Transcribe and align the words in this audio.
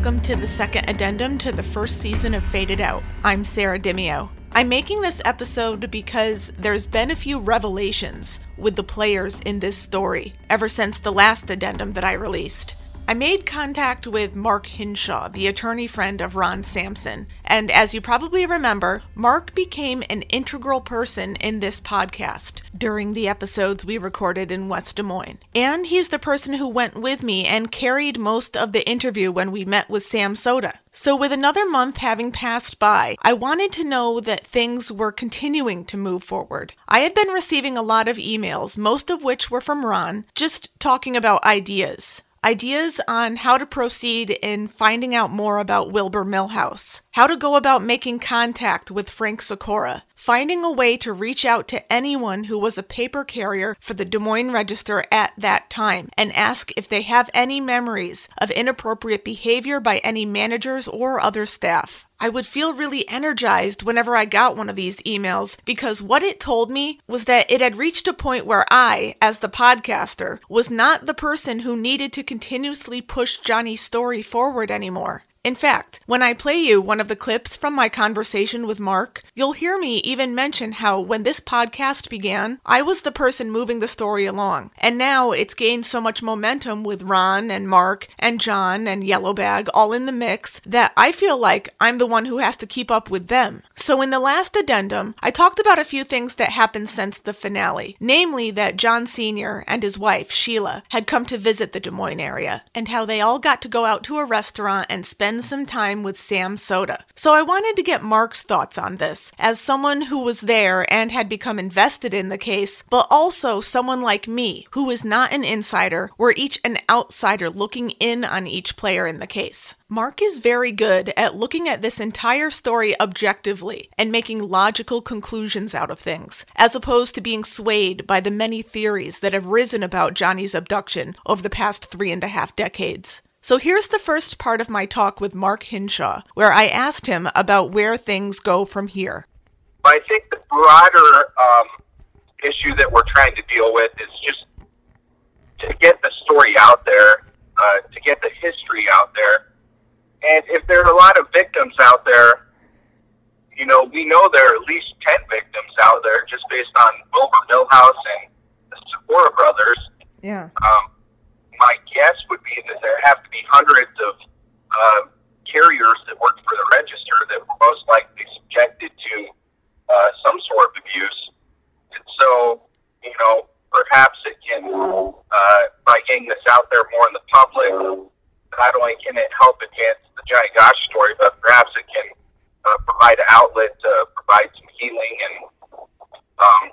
Welcome 0.00 0.22
to 0.22 0.34
the 0.34 0.48
second 0.48 0.88
addendum 0.88 1.36
to 1.36 1.52
the 1.52 1.62
first 1.62 2.00
season 2.00 2.32
of 2.32 2.42
Faded 2.44 2.80
Out. 2.80 3.02
I'm 3.22 3.44
Sarah 3.44 3.78
Dimio. 3.78 4.30
I'm 4.50 4.70
making 4.70 5.02
this 5.02 5.20
episode 5.26 5.90
because 5.90 6.50
there's 6.56 6.86
been 6.86 7.10
a 7.10 7.14
few 7.14 7.38
revelations 7.38 8.40
with 8.56 8.76
the 8.76 8.82
players 8.82 9.40
in 9.40 9.60
this 9.60 9.76
story 9.76 10.32
ever 10.48 10.70
since 10.70 10.98
the 10.98 11.12
last 11.12 11.50
addendum 11.50 11.92
that 11.92 12.02
I 12.02 12.14
released. 12.14 12.76
I 13.10 13.14
made 13.14 13.44
contact 13.44 14.06
with 14.06 14.36
Mark 14.36 14.66
Hinshaw, 14.66 15.30
the 15.30 15.48
attorney 15.48 15.88
friend 15.88 16.20
of 16.20 16.36
Ron 16.36 16.62
Sampson, 16.62 17.26
and 17.44 17.68
as 17.68 17.92
you 17.92 18.00
probably 18.00 18.46
remember, 18.46 19.02
Mark 19.16 19.52
became 19.52 20.04
an 20.08 20.22
integral 20.22 20.80
person 20.80 21.34
in 21.34 21.58
this 21.58 21.80
podcast 21.80 22.60
during 22.78 23.12
the 23.12 23.26
episodes 23.26 23.84
we 23.84 23.98
recorded 23.98 24.52
in 24.52 24.68
West 24.68 24.94
Des 24.94 25.02
Moines. 25.02 25.40
And 25.56 25.86
he's 25.86 26.10
the 26.10 26.20
person 26.20 26.54
who 26.54 26.68
went 26.68 26.94
with 26.94 27.24
me 27.24 27.46
and 27.46 27.72
carried 27.72 28.16
most 28.16 28.56
of 28.56 28.70
the 28.70 28.88
interview 28.88 29.32
when 29.32 29.50
we 29.50 29.64
met 29.64 29.90
with 29.90 30.04
Sam 30.04 30.36
Soda. 30.36 30.78
So, 30.92 31.16
with 31.16 31.32
another 31.32 31.68
month 31.68 31.96
having 31.96 32.30
passed 32.30 32.78
by, 32.78 33.16
I 33.22 33.32
wanted 33.32 33.72
to 33.72 33.84
know 33.84 34.20
that 34.20 34.46
things 34.46 34.92
were 34.92 35.10
continuing 35.10 35.84
to 35.86 35.96
move 35.96 36.22
forward. 36.22 36.74
I 36.86 37.00
had 37.00 37.14
been 37.14 37.30
receiving 37.30 37.76
a 37.76 37.82
lot 37.82 38.06
of 38.06 38.18
emails, 38.18 38.78
most 38.78 39.10
of 39.10 39.24
which 39.24 39.50
were 39.50 39.60
from 39.60 39.84
Ron, 39.84 40.26
just 40.36 40.78
talking 40.78 41.16
about 41.16 41.44
ideas 41.44 42.22
ideas 42.44 43.00
on 43.06 43.36
how 43.36 43.58
to 43.58 43.66
proceed 43.66 44.30
in 44.42 44.66
finding 44.66 45.14
out 45.14 45.30
more 45.30 45.58
about 45.58 45.92
Wilbur 45.92 46.24
Millhouse, 46.24 47.00
how 47.12 47.26
to 47.26 47.36
go 47.36 47.56
about 47.56 47.82
making 47.82 48.18
contact 48.18 48.90
with 48.90 49.10
Frank 49.10 49.42
Sikora, 49.42 50.04
finding 50.14 50.64
a 50.64 50.72
way 50.72 50.96
to 50.96 51.12
reach 51.12 51.44
out 51.44 51.68
to 51.68 51.92
anyone 51.92 52.44
who 52.44 52.58
was 52.58 52.78
a 52.78 52.82
paper 52.82 53.24
carrier 53.24 53.76
for 53.80 53.94
the 53.94 54.04
Des 54.04 54.18
Moines 54.18 54.52
Register 54.52 55.04
at 55.12 55.32
that 55.36 55.68
time 55.68 56.08
and 56.16 56.34
ask 56.34 56.72
if 56.76 56.88
they 56.88 57.02
have 57.02 57.28
any 57.34 57.60
memories 57.60 58.28
of 58.40 58.50
inappropriate 58.50 59.24
behavior 59.24 59.80
by 59.80 59.98
any 59.98 60.24
managers 60.24 60.88
or 60.88 61.20
other 61.20 61.44
staff. 61.44 62.06
I 62.22 62.28
would 62.28 62.44
feel 62.44 62.74
really 62.74 63.08
energized 63.08 63.82
whenever 63.82 64.14
I 64.14 64.26
got 64.26 64.56
one 64.56 64.68
of 64.68 64.76
these 64.76 65.00
emails 65.02 65.56
because 65.64 66.02
what 66.02 66.22
it 66.22 66.38
told 66.38 66.70
me 66.70 67.00
was 67.08 67.24
that 67.24 67.50
it 67.50 67.62
had 67.62 67.76
reached 67.78 68.06
a 68.06 68.12
point 68.12 68.44
where 68.44 68.66
I, 68.70 69.14
as 69.22 69.38
the 69.38 69.48
podcaster, 69.48 70.38
was 70.48 70.70
not 70.70 71.06
the 71.06 71.14
person 71.14 71.60
who 71.60 71.76
needed 71.76 72.12
to 72.12 72.22
continuously 72.22 73.00
push 73.00 73.38
Johnny's 73.38 73.80
story 73.80 74.20
forward 74.20 74.70
anymore. 74.70 75.24
In 75.42 75.54
fact, 75.54 76.00
when 76.04 76.22
I 76.22 76.34
play 76.34 76.56
you 76.56 76.82
one 76.82 77.00
of 77.00 77.08
the 77.08 77.16
clips 77.16 77.56
from 77.56 77.74
my 77.74 77.88
conversation 77.88 78.66
with 78.66 78.78
Mark, 78.78 79.22
you'll 79.34 79.54
hear 79.54 79.78
me 79.78 79.96
even 80.00 80.34
mention 80.34 80.72
how 80.72 81.00
when 81.00 81.22
this 81.22 81.40
podcast 81.40 82.10
began, 82.10 82.60
I 82.66 82.82
was 82.82 83.00
the 83.00 83.10
person 83.10 83.50
moving 83.50 83.80
the 83.80 83.88
story 83.88 84.26
along. 84.26 84.70
And 84.76 84.98
now 84.98 85.32
it's 85.32 85.54
gained 85.54 85.86
so 85.86 85.98
much 85.98 86.22
momentum 86.22 86.84
with 86.84 87.04
Ron 87.04 87.50
and 87.50 87.66
Mark 87.66 88.08
and 88.18 88.38
John 88.38 88.86
and 88.86 89.02
Yellowbag 89.02 89.68
all 89.72 89.94
in 89.94 90.04
the 90.04 90.12
mix 90.12 90.60
that 90.66 90.92
I 90.94 91.10
feel 91.10 91.38
like 91.38 91.74
I'm 91.80 91.96
the 91.96 92.06
one 92.06 92.26
who 92.26 92.36
has 92.36 92.56
to 92.56 92.66
keep 92.66 92.90
up 92.90 93.10
with 93.10 93.28
them. 93.28 93.62
So 93.74 94.02
in 94.02 94.10
the 94.10 94.20
last 94.20 94.54
addendum, 94.56 95.14
I 95.20 95.30
talked 95.30 95.58
about 95.58 95.78
a 95.78 95.86
few 95.86 96.04
things 96.04 96.34
that 96.34 96.50
happened 96.50 96.90
since 96.90 97.16
the 97.16 97.32
finale, 97.32 97.96
namely 97.98 98.50
that 98.50 98.76
John 98.76 99.06
Sr. 99.06 99.64
and 99.66 99.82
his 99.82 99.98
wife, 99.98 100.30
Sheila, 100.30 100.82
had 100.90 101.06
come 101.06 101.24
to 101.24 101.38
visit 101.38 101.72
the 101.72 101.80
Des 101.80 101.90
Moines 101.90 102.20
area, 102.20 102.62
and 102.74 102.88
how 102.88 103.06
they 103.06 103.22
all 103.22 103.38
got 103.38 103.62
to 103.62 103.68
go 103.68 103.86
out 103.86 104.04
to 104.04 104.18
a 104.18 104.26
restaurant 104.26 104.86
and 104.90 105.06
spend 105.06 105.29
spend 105.30 105.44
some 105.44 105.64
time 105.64 106.02
with 106.02 106.18
Sam 106.18 106.56
Soda. 106.56 107.04
So 107.14 107.32
I 107.32 107.42
wanted 107.42 107.76
to 107.76 107.84
get 107.84 108.02
Mark's 108.02 108.42
thoughts 108.42 108.76
on 108.76 108.96
this, 108.96 109.30
as 109.38 109.60
someone 109.60 110.02
who 110.02 110.24
was 110.24 110.40
there 110.40 110.92
and 110.92 111.12
had 111.12 111.28
become 111.28 111.56
invested 111.56 112.12
in 112.12 112.30
the 112.30 112.36
case, 112.36 112.82
but 112.90 113.06
also 113.10 113.60
someone 113.60 114.02
like 114.02 114.26
me, 114.26 114.66
who 114.72 114.90
is 114.90 115.04
not 115.04 115.32
an 115.32 115.44
insider, 115.44 116.10
we're 116.18 116.32
each 116.32 116.58
an 116.64 116.78
outsider 116.88 117.48
looking 117.48 117.90
in 118.00 118.24
on 118.24 118.48
each 118.48 118.76
player 118.76 119.06
in 119.06 119.20
the 119.20 119.26
case. 119.28 119.76
Mark 119.88 120.20
is 120.20 120.38
very 120.38 120.72
good 120.72 121.12
at 121.16 121.36
looking 121.36 121.68
at 121.68 121.80
this 121.80 122.00
entire 122.00 122.50
story 122.50 122.98
objectively 123.00 123.88
and 123.96 124.10
making 124.10 124.48
logical 124.48 125.00
conclusions 125.00 125.76
out 125.76 125.92
of 125.92 126.00
things, 126.00 126.44
as 126.56 126.74
opposed 126.74 127.14
to 127.14 127.20
being 127.20 127.44
swayed 127.44 128.04
by 128.04 128.18
the 128.18 128.32
many 128.32 128.62
theories 128.62 129.20
that 129.20 129.32
have 129.32 129.46
risen 129.46 129.84
about 129.84 130.14
Johnny's 130.14 130.56
abduction 130.56 131.14
over 131.24 131.40
the 131.40 131.50
past 131.50 131.86
three 131.86 132.10
and 132.10 132.24
a 132.24 132.28
half 132.28 132.56
decades. 132.56 133.22
So 133.42 133.56
here's 133.56 133.88
the 133.88 133.98
first 133.98 134.38
part 134.38 134.60
of 134.60 134.68
my 134.68 134.84
talk 134.84 135.18
with 135.18 135.34
Mark 135.34 135.62
Hinshaw, 135.62 136.20
where 136.34 136.52
I 136.52 136.66
asked 136.66 137.06
him 137.06 137.26
about 137.34 137.72
where 137.72 137.96
things 137.96 138.38
go 138.38 138.66
from 138.66 138.88
here. 138.88 139.26
I 139.84 139.98
think 140.06 140.24
the 140.30 140.36
broader 140.50 141.32
um, 141.40 141.66
issue 142.44 142.76
that 142.76 142.92
we're 142.92 143.06
trying 143.14 143.34
to 143.36 143.42
deal 143.52 143.72
with 143.72 143.92
is 143.98 144.10
just 144.22 144.44
to 145.60 145.74
get 145.80 146.00
the 146.02 146.10
story 146.24 146.54
out 146.60 146.84
there, 146.84 147.24
uh, 147.56 147.80
to 147.92 148.00
get 148.04 148.20
the 148.20 148.28
history 148.42 148.86
out 148.92 149.14
there. 149.14 149.46
And 150.28 150.44
if 150.48 150.66
there 150.66 150.84
are 150.84 150.92
a 150.92 150.96
lot 150.96 151.18
of 151.18 151.26
victims 151.32 151.74
out 151.80 152.04
there, 152.04 152.48
you 153.56 153.64
know, 153.64 153.84
we 153.90 154.04
know 154.04 154.28
there 154.34 154.44
are 154.44 154.54
at 154.54 154.68
least 154.68 154.86
10 155.08 155.16
victims 155.30 155.72
out 155.82 156.02
there 156.04 156.26
just 156.28 156.44
based 156.50 156.70
on 156.78 156.92
Wilbur 157.14 157.38
Millhouse 157.50 158.02
and 158.20 158.30
the 158.70 158.76
Sikora 158.90 159.30
brothers. 159.32 159.78
Yeah. 160.22 160.50
Um, 160.62 160.90
my 161.60 161.76
guess 161.92 162.16
would 162.32 162.42
be 162.42 162.56
that 162.66 162.80
there 162.80 162.98
have 163.04 163.22
to 163.22 163.28
be 163.28 163.44
hundreds 163.52 163.92
of 164.00 164.16
uh, 164.72 165.00
carriers 165.44 166.00
that 166.08 166.16
worked 166.18 166.40
for 166.40 166.56
the 166.56 166.66
register 166.72 167.16
that 167.28 167.38
were 167.44 167.58
most 167.60 167.84
likely 167.86 168.24
subjected 168.40 168.90
to 168.90 169.14
uh, 169.92 170.08
some 170.24 170.40
sort 170.48 170.72
of 170.72 170.80
abuse. 170.80 171.20
And 171.92 172.04
so, 172.18 172.64
you 173.04 173.12
know, 173.20 173.46
perhaps 173.68 174.18
it 174.24 174.40
can, 174.40 174.64
uh, 174.72 175.62
by 175.84 176.00
getting 176.08 176.26
this 176.26 176.42
out 176.48 176.66
there 176.72 176.84
more 176.96 177.06
in 177.12 177.14
the 177.14 177.26
public, 177.28 177.72
not 178.58 178.72
only 178.80 178.96
can 179.04 179.16
it 179.20 179.30
help 179.40 179.60
advance 179.60 180.02
the 180.16 180.24
Johnny 180.26 180.50
Gosch 180.56 180.80
story, 180.90 181.14
but 181.18 181.40
perhaps 181.40 181.70
it 181.76 181.86
can 181.92 182.08
uh, 182.64 182.76
provide 182.88 183.18
an 183.18 183.28
outlet 183.30 183.76
to 183.80 184.06
provide 184.16 184.48
some 184.56 184.68
healing 184.78 185.14
and 185.28 185.34
um, 186.40 186.64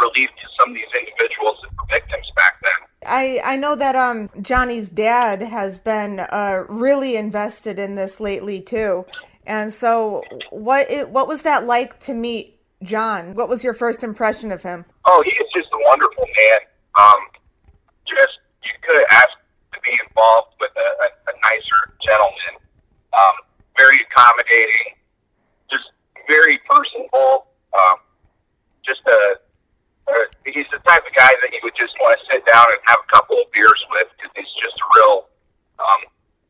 relief 0.00 0.28
to 0.28 0.46
some 0.60 0.70
of 0.70 0.74
these 0.76 0.92
individuals 0.92 1.56
were 1.62 1.88
victims 1.90 2.26
back 2.36 2.60
then. 2.62 2.87
I, 3.06 3.40
I 3.44 3.56
know 3.56 3.76
that 3.76 3.94
um 3.94 4.28
Johnny's 4.42 4.88
dad 4.88 5.42
has 5.42 5.78
been 5.78 6.20
uh, 6.20 6.64
really 6.68 7.16
invested 7.16 7.78
in 7.78 7.94
this 7.94 8.20
lately 8.20 8.60
too, 8.60 9.06
and 9.46 9.72
so 9.72 10.22
what 10.50 10.90
it, 10.90 11.08
what 11.10 11.28
was 11.28 11.42
that 11.42 11.64
like 11.64 12.00
to 12.00 12.14
meet 12.14 12.58
John? 12.82 13.34
What 13.34 13.48
was 13.48 13.62
your 13.62 13.74
first 13.74 14.02
impression 14.02 14.52
of 14.52 14.62
him? 14.62 14.84
Oh, 15.06 15.22
he 15.24 15.30
is 15.30 15.50
just 15.54 15.68
a 15.72 15.78
wonderful 15.86 16.24
man. 16.24 16.58
Um, 16.98 17.20
just 18.06 18.38
you 18.64 18.72
could 18.82 19.04
ask 19.12 19.30
to 19.72 19.80
be 19.82 19.90
involved 20.08 20.54
with 20.60 20.70
a, 20.76 20.80
a, 20.80 21.32
a 21.32 21.34
nicer 21.44 21.94
gentleman. 22.04 22.62
Um, 23.12 23.34
very 23.78 24.00
accommodating, 24.10 24.96
just 25.70 25.84
very 26.26 26.58
personable. 26.68 27.46
Um, 27.72 27.96
just 28.84 29.00
a 29.06 29.36
he's 30.44 30.66
the 30.72 30.78
type 30.86 31.02
of 31.06 31.14
guy 31.14 31.28
that 31.28 31.50
you 31.52 31.60
would 31.62 31.76
just 31.78 31.94
want 32.00 32.18
to 32.18 32.34
sit 32.34 32.44
down 32.46 32.66
and 32.68 32.80
have 32.86 32.98
a 32.98 33.12
couple 33.12 33.36
of 33.36 33.50
beers 33.52 33.82
with 33.90 34.08
because 34.16 34.32
he's 34.36 34.54
just 34.62 34.76
a 34.76 34.86
real, 34.98 35.26
um, 35.78 36.00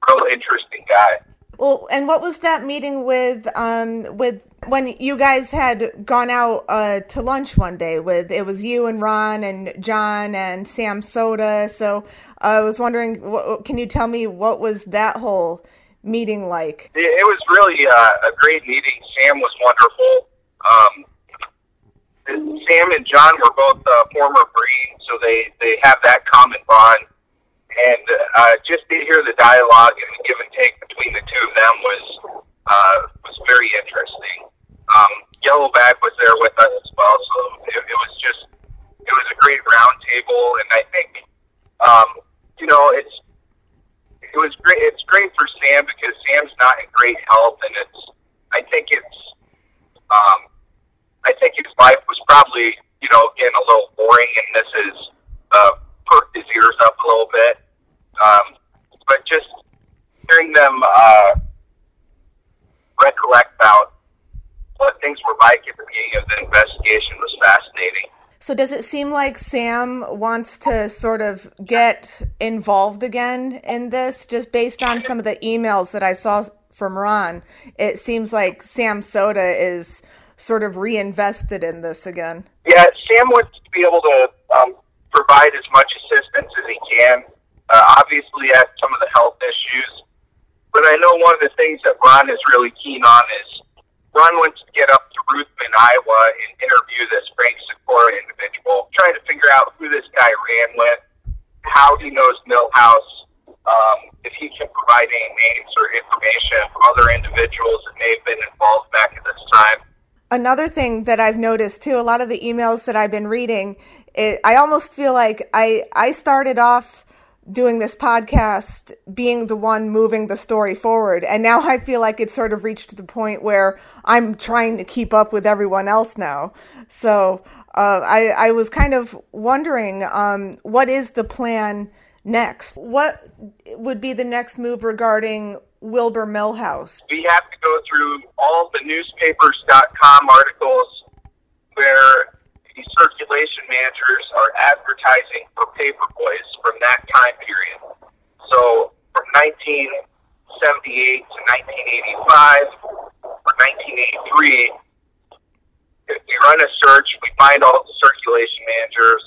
real 0.08 0.32
interesting 0.32 0.84
guy. 0.88 1.20
Well, 1.58 1.88
and 1.90 2.06
what 2.06 2.22
was 2.22 2.38
that 2.38 2.64
meeting 2.64 3.04
with 3.04 3.46
um 3.56 4.16
with 4.16 4.42
when 4.66 4.94
you 5.00 5.16
guys 5.16 5.50
had 5.50 6.04
gone 6.04 6.30
out 6.30 6.64
uh, 6.68 7.00
to 7.00 7.22
lunch 7.22 7.56
one 7.56 7.76
day 7.76 8.00
with 8.00 8.30
it 8.30 8.44
was 8.44 8.62
you 8.62 8.86
and 8.86 9.00
Ron 9.00 9.44
and 9.44 9.72
John 9.80 10.34
and 10.34 10.66
Sam 10.66 11.02
Soda. 11.02 11.68
So 11.68 12.04
I 12.38 12.60
was 12.60 12.78
wondering, 12.78 13.20
what, 13.20 13.64
can 13.64 13.78
you 13.78 13.86
tell 13.86 14.06
me 14.06 14.26
what 14.26 14.60
was 14.60 14.84
that 14.84 15.16
whole 15.16 15.64
meeting 16.02 16.48
like? 16.48 16.90
It, 16.94 17.00
it 17.00 17.24
was 17.24 17.38
really 17.48 17.86
uh, 17.86 18.28
a 18.28 18.32
great 18.36 18.62
meeting. 18.66 19.00
Sam 19.18 19.40
was 19.40 19.52
wonderful. 19.62 20.28
Um, 20.70 21.04
Sam 22.28 22.92
and 22.92 23.06
John 23.08 23.32
were 23.40 23.54
both 23.56 23.80
uh, 23.80 24.04
former 24.12 24.44
Marines, 24.52 25.00
so 25.08 25.18
they 25.22 25.48
they 25.60 25.80
have 25.82 25.96
that 26.04 26.26
common 26.26 26.60
bond. 26.68 27.08
And 27.78 28.04
uh, 28.36 28.54
just 28.66 28.84
to 28.90 28.96
hear 28.96 29.22
the 29.22 29.34
dialogue 29.38 29.94
and 29.96 30.08
the 30.12 30.20
give 30.26 30.36
and 30.42 30.52
take 30.52 30.76
between 30.82 31.14
the 31.14 31.22
two 31.24 31.42
of 31.46 31.52
them 31.54 31.74
was 31.80 32.04
uh, 32.66 32.98
was 33.24 33.36
very 33.46 33.70
interesting. 33.80 34.50
Um, 34.92 35.12
Yellowback 35.40 36.00
was 36.02 36.12
there 36.20 36.36
with 36.42 36.56
us 36.58 36.72
as 36.84 36.90
well, 36.96 37.16
so 37.16 37.38
it, 37.68 37.76
it 37.76 37.98
was 38.02 38.12
just 38.20 38.42
it 39.00 39.12
was 39.12 39.26
a 39.32 39.36
great 39.40 39.60
roundtable, 39.64 40.60
and 40.60 40.68
I 40.72 40.82
think 40.92 41.10
um, 41.80 42.08
you 42.60 42.66
know 42.66 42.92
it's 42.92 43.14
it 44.20 44.36
was 44.36 44.52
great. 44.60 44.84
It's 44.84 45.02
great 45.06 45.32
for 45.38 45.48
Sam 45.62 45.86
because 45.86 46.12
Sam's 46.28 46.52
not 46.60 46.76
in 46.82 46.88
great 46.92 47.16
health, 47.30 47.58
and 47.64 47.74
it's 47.80 48.00
I 48.52 48.60
think 48.68 48.88
it's 48.90 49.16
um, 50.10 50.48
I 51.24 51.32
think 51.40 51.54
his 51.56 51.72
life 51.80 51.98
was 52.08 52.20
probably, 52.28 52.74
you 53.02 53.08
know, 53.12 53.30
getting 53.36 53.54
a 53.54 53.64
little 53.68 53.90
boring, 53.96 54.32
and 54.36 54.46
this 54.54 54.70
has 54.74 54.96
uh, 55.52 55.70
perked 56.06 56.36
his 56.36 56.44
ears 56.54 56.76
up 56.84 56.96
a 57.04 57.06
little 57.06 57.28
bit. 57.32 57.58
Um, 58.24 58.56
but 59.06 59.24
just 59.26 59.46
hearing 60.30 60.52
them 60.52 60.80
uh, 60.84 61.34
recollect 63.02 63.54
about 63.58 63.94
what 64.76 65.00
things 65.00 65.18
were 65.26 65.36
like 65.40 65.60
at 65.68 65.76
the 65.76 65.84
beginning 65.86 66.22
of 66.22 66.28
the 66.28 66.44
investigation 66.44 67.16
was 67.18 67.36
fascinating. 67.42 68.10
So 68.40 68.54
does 68.54 68.70
it 68.70 68.84
seem 68.84 69.10
like 69.10 69.36
Sam 69.36 70.04
wants 70.08 70.58
to 70.58 70.88
sort 70.88 71.20
of 71.20 71.52
get 71.64 72.22
involved 72.40 73.02
again 73.02 73.60
in 73.64 73.90
this 73.90 74.24
just 74.26 74.52
based 74.52 74.82
on 74.82 75.02
some 75.02 75.18
of 75.18 75.24
the 75.24 75.36
emails 75.42 75.90
that 75.92 76.02
I 76.02 76.12
saw 76.12 76.44
from 76.72 76.96
Ron? 76.96 77.42
It 77.78 77.98
seems 77.98 78.32
like 78.32 78.62
Sam 78.62 79.02
Soda 79.02 79.42
is 79.42 80.02
sort 80.38 80.62
of 80.62 80.78
reinvested 80.78 81.66
in 81.66 81.82
this 81.82 82.06
again. 82.06 82.46
Yeah, 82.64 82.86
Sam 83.10 83.26
wants 83.28 83.58
to 83.58 83.70
be 83.74 83.82
able 83.82 84.00
to 84.00 84.30
um, 84.56 84.74
provide 85.10 85.50
as 85.52 85.66
much 85.74 85.90
assistance 85.98 86.46
as 86.46 86.64
he 86.64 86.78
can. 86.94 87.26
Uh, 87.68 87.94
obviously, 87.98 88.48
has 88.54 88.64
some 88.80 88.94
of 88.94 89.00
the 89.02 89.10
health 89.12 89.36
issues, 89.42 89.92
but 90.72 90.86
I 90.86 90.96
know 91.02 91.12
one 91.20 91.34
of 91.34 91.42
the 91.42 91.52
things 91.58 91.82
that 91.84 91.98
Ron 92.00 92.30
is 92.30 92.38
really 92.54 92.72
keen 92.80 93.02
on 93.04 93.24
is 93.44 93.50
Ron 94.14 94.40
wants 94.40 94.62
to 94.64 94.70
get 94.72 94.88
up 94.88 95.10
to 95.10 95.18
Ruthven, 95.34 95.72
Iowa, 95.76 96.20
and 96.32 96.50
interview 96.64 97.02
this 97.12 97.26
Frank 97.36 97.58
Sikora 97.68 98.14
individual, 98.24 98.88
trying 98.96 99.12
to 99.18 99.22
figure 99.28 99.50
out 99.52 99.74
who 99.76 99.90
this 99.90 100.06
guy 100.16 100.30
ran 100.30 100.70
with, 100.80 101.02
how 101.66 101.98
he 101.98 102.08
knows 102.08 102.38
Millhouse, 102.48 103.12
um, 103.68 104.16
if 104.24 104.32
he 104.38 104.48
can 104.56 104.70
provide 104.70 105.10
any 105.12 105.30
names 105.34 105.70
or 105.76 105.92
information 105.92 106.62
from 106.72 106.80
other 106.94 107.12
individuals 107.12 107.84
that 107.84 107.94
may 108.00 108.16
have 108.16 108.24
been 108.24 108.40
involved 108.48 108.88
back 108.96 109.12
at 109.12 109.22
this 109.28 109.42
time. 109.52 109.84
Another 110.30 110.68
thing 110.68 111.04
that 111.04 111.20
I've 111.20 111.36
noticed 111.36 111.82
too, 111.82 111.96
a 111.96 112.02
lot 112.02 112.20
of 112.20 112.28
the 112.28 112.40
emails 112.40 112.84
that 112.84 112.96
I've 112.96 113.10
been 113.10 113.26
reading, 113.26 113.76
it, 114.14 114.40
I 114.44 114.56
almost 114.56 114.92
feel 114.92 115.12
like 115.12 115.48
I 115.54 115.84
I 115.94 116.12
started 116.12 116.58
off 116.58 117.06
doing 117.50 117.78
this 117.78 117.96
podcast 117.96 118.92
being 119.14 119.46
the 119.46 119.56
one 119.56 119.88
moving 119.88 120.28
the 120.28 120.36
story 120.36 120.74
forward. 120.74 121.24
And 121.24 121.42
now 121.42 121.60
I 121.62 121.78
feel 121.78 122.00
like 122.00 122.20
it's 122.20 122.34
sort 122.34 122.52
of 122.52 122.64
reached 122.64 122.94
the 122.96 123.02
point 123.02 123.42
where 123.42 123.78
I'm 124.04 124.34
trying 124.34 124.76
to 124.78 124.84
keep 124.84 125.14
up 125.14 125.32
with 125.32 125.46
everyone 125.46 125.88
else 125.88 126.18
now. 126.18 126.52
So 126.88 127.42
uh, 127.74 128.00
I, 128.04 128.28
I 128.36 128.50
was 128.50 128.68
kind 128.68 128.94
of 128.94 129.18
wondering 129.32 130.04
um, 130.10 130.58
what 130.62 130.88
is 130.88 131.12
the 131.12 131.24
plan 131.24 131.90
next? 132.24 132.74
What 132.76 133.26
would 133.76 134.00
be 134.00 134.12
the 134.12 134.24
next 134.24 134.58
move 134.58 134.84
regarding 134.84 135.58
Wilbur 135.80 136.26
Millhouse? 136.26 137.00
We 137.10 137.22
have 137.28 137.50
to 137.50 137.58
go 137.62 137.78
through 137.88 138.22
all 138.38 138.70
the 138.72 138.80
newspapers.com 138.84 140.28
articles 140.28 141.04
where 141.74 142.34
the 142.74 142.82
circulation 142.98 143.64
managers 143.70 144.26
are 144.38 144.50
advertising 144.70 145.46
for 145.54 145.66
paper 145.78 146.06
boys 146.18 146.46
from 146.62 146.74
that 146.80 147.02
time 147.14 147.34
period. 147.42 147.78
So 148.50 148.92
from 149.14 149.26
1978 149.34 151.22
to 151.22 151.38
1985 152.22 153.18
or 153.22 153.52
1983, 153.62 154.72
if 156.08 156.22
we 156.26 156.34
run 156.42 156.58
a 156.62 156.70
search, 156.86 157.18
we 157.22 157.30
find 157.38 157.62
all 157.62 157.84
the 157.84 157.94
circulation 158.02 158.62
managers. 158.66 159.22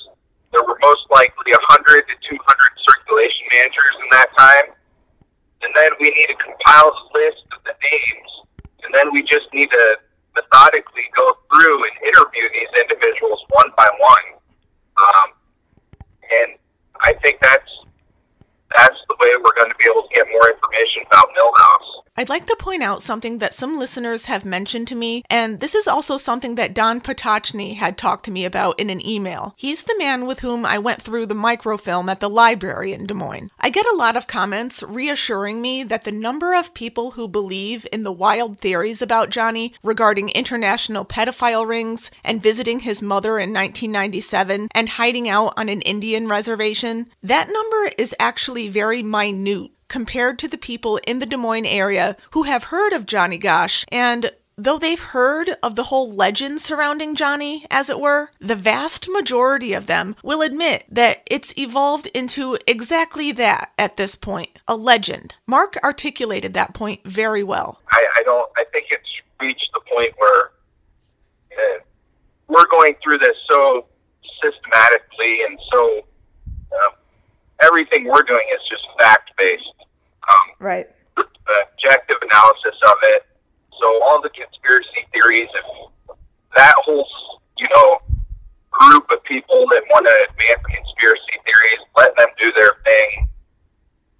There 0.51 0.63
were 0.63 0.79
most 0.81 1.07
likely 1.11 1.51
100 1.53 2.07
to 2.07 2.15
200 2.27 2.39
circulation 2.83 3.45
managers 3.51 3.95
in 4.03 4.07
that 4.11 4.29
time. 4.35 4.75
And 5.63 5.71
then 5.75 5.91
we 5.99 6.09
need 6.09 6.27
to 6.27 6.37
compile 6.37 6.91
the 6.91 7.19
list 7.19 7.43
of 7.53 7.63
the 7.63 7.75
names. 7.77 8.31
And 8.83 8.93
then 8.93 9.11
we 9.13 9.21
just 9.21 9.47
need 9.53 9.69
to 9.69 9.97
methodically 10.35 11.07
go 11.15 11.37
through 11.51 11.83
and 11.83 11.93
interview 12.01 12.45
these 12.53 12.71
individuals 12.81 13.39
one 13.49 13.69
by 13.77 13.87
one. 13.99 14.27
Um, 14.97 15.27
and 16.31 16.49
I 17.03 17.13
think 17.21 17.39
that's 17.41 17.71
that's 18.77 18.99
the 19.09 19.15
way 19.19 19.35
we're 19.35 19.55
going 19.57 19.69
to 19.69 19.77
be 19.77 19.87
able 19.91 20.07
to 20.07 20.13
get 20.15 20.27
more 20.31 20.47
information 20.47 21.03
about 21.11 21.27
Millhouse. 21.35 21.91
I'd 22.21 22.29
like 22.29 22.45
to 22.45 22.55
point 22.55 22.83
out 22.83 23.01
something 23.01 23.39
that 23.39 23.55
some 23.55 23.79
listeners 23.79 24.25
have 24.25 24.45
mentioned 24.45 24.87
to 24.89 24.95
me, 24.95 25.23
and 25.27 25.59
this 25.59 25.73
is 25.73 25.87
also 25.87 26.17
something 26.17 26.53
that 26.53 26.75
Don 26.75 27.01
Potocny 27.01 27.77
had 27.77 27.97
talked 27.97 28.25
to 28.25 28.31
me 28.31 28.45
about 28.45 28.79
in 28.79 28.91
an 28.91 29.03
email. 29.03 29.55
He's 29.57 29.85
the 29.85 29.95
man 29.97 30.27
with 30.27 30.41
whom 30.41 30.63
I 30.63 30.77
went 30.77 31.01
through 31.01 31.25
the 31.25 31.33
microfilm 31.33 32.09
at 32.09 32.19
the 32.19 32.29
library 32.29 32.93
in 32.93 33.07
Des 33.07 33.15
Moines. 33.15 33.49
I 33.59 33.71
get 33.71 33.87
a 33.87 33.95
lot 33.95 34.15
of 34.15 34.27
comments 34.27 34.83
reassuring 34.83 35.63
me 35.63 35.81
that 35.81 36.03
the 36.03 36.11
number 36.11 36.53
of 36.53 36.75
people 36.75 37.09
who 37.09 37.27
believe 37.27 37.87
in 37.91 38.03
the 38.03 38.11
wild 38.11 38.59
theories 38.59 39.01
about 39.01 39.31
Johnny 39.31 39.73
regarding 39.81 40.29
international 40.29 41.05
pedophile 41.05 41.67
rings 41.67 42.11
and 42.23 42.39
visiting 42.39 42.81
his 42.81 43.01
mother 43.01 43.39
in 43.39 43.49
1997 43.51 44.67
and 44.75 44.89
hiding 44.89 45.27
out 45.27 45.55
on 45.57 45.69
an 45.69 45.81
Indian 45.81 46.27
reservation, 46.27 47.09
that 47.23 47.49
number 47.51 47.91
is 47.97 48.13
actually 48.19 48.67
very 48.69 49.01
minute 49.01 49.71
compared 49.91 50.39
to 50.39 50.47
the 50.47 50.57
people 50.57 50.99
in 51.05 51.19
the 51.19 51.25
Des 51.25 51.35
Moines 51.35 51.65
area 51.65 52.15
who 52.31 52.43
have 52.43 52.65
heard 52.65 52.93
of 52.93 53.05
Johnny 53.05 53.37
Gosch 53.37 53.85
and 53.91 54.31
Though 54.57 54.77
they've 54.77 54.99
heard 54.99 55.55
of 55.63 55.75
the 55.75 55.85
whole 55.85 56.11
legend 56.11 56.61
surrounding 56.61 57.15
Johnny, 57.15 57.65
as 57.71 57.89
it 57.89 57.99
were, 57.99 58.29
the 58.39 58.55
vast 58.55 59.09
majority 59.09 59.73
of 59.73 59.87
them 59.87 60.15
will 60.21 60.43
admit 60.43 60.83
that 60.91 61.23
it's 61.25 61.57
evolved 61.57 62.05
into 62.13 62.59
exactly 62.67 63.31
that 63.31 63.71
at 63.79 63.97
this 63.97 64.15
point 64.15 64.59
a 64.67 64.75
legend. 64.75 65.33
Mark 65.47 65.77
articulated 65.83 66.53
that 66.53 66.75
point 66.75 66.99
very 67.05 67.41
well. 67.41 67.81
I, 67.91 68.05
I 68.17 68.23
don't, 68.23 68.51
I 68.55 68.65
think 68.71 68.87
it's 68.91 69.09
reached 69.39 69.71
the 69.73 69.81
point 69.95 70.13
where 70.17 70.51
uh, 71.57 71.79
we're 72.47 72.67
going 72.69 72.95
through 73.01 73.17
this 73.17 73.37
so 73.49 73.87
systematically 74.43 75.39
and 75.47 75.57
so 75.71 76.01
uh, 76.71 76.91
everything 77.61 78.05
we're 78.05 78.21
doing 78.21 78.45
is 78.53 78.61
just 78.69 78.83
fact 78.99 79.31
based. 79.39 79.80
Um, 80.31 80.51
right. 80.59 80.87
Objective 81.17 82.17
analysis 82.21 82.79
of 82.87 82.95
it. 83.03 83.25
So 83.79 84.03
all 84.03 84.21
the 84.21 84.29
conspiracy 84.29 85.05
theories, 85.11 85.49
if 85.53 86.17
that 86.55 86.73
whole 86.77 87.07
you 87.57 87.67
know 87.75 87.99
group 88.71 89.05
of 89.11 89.23
people 89.23 89.65
that 89.71 89.83
want 89.89 90.07
to 90.07 90.15
advance 90.29 90.63
conspiracy 90.65 91.35
theories, 91.43 91.81
let 91.97 92.15
them 92.17 92.29
do 92.39 92.51
their 92.53 92.71
thing. 92.83 93.27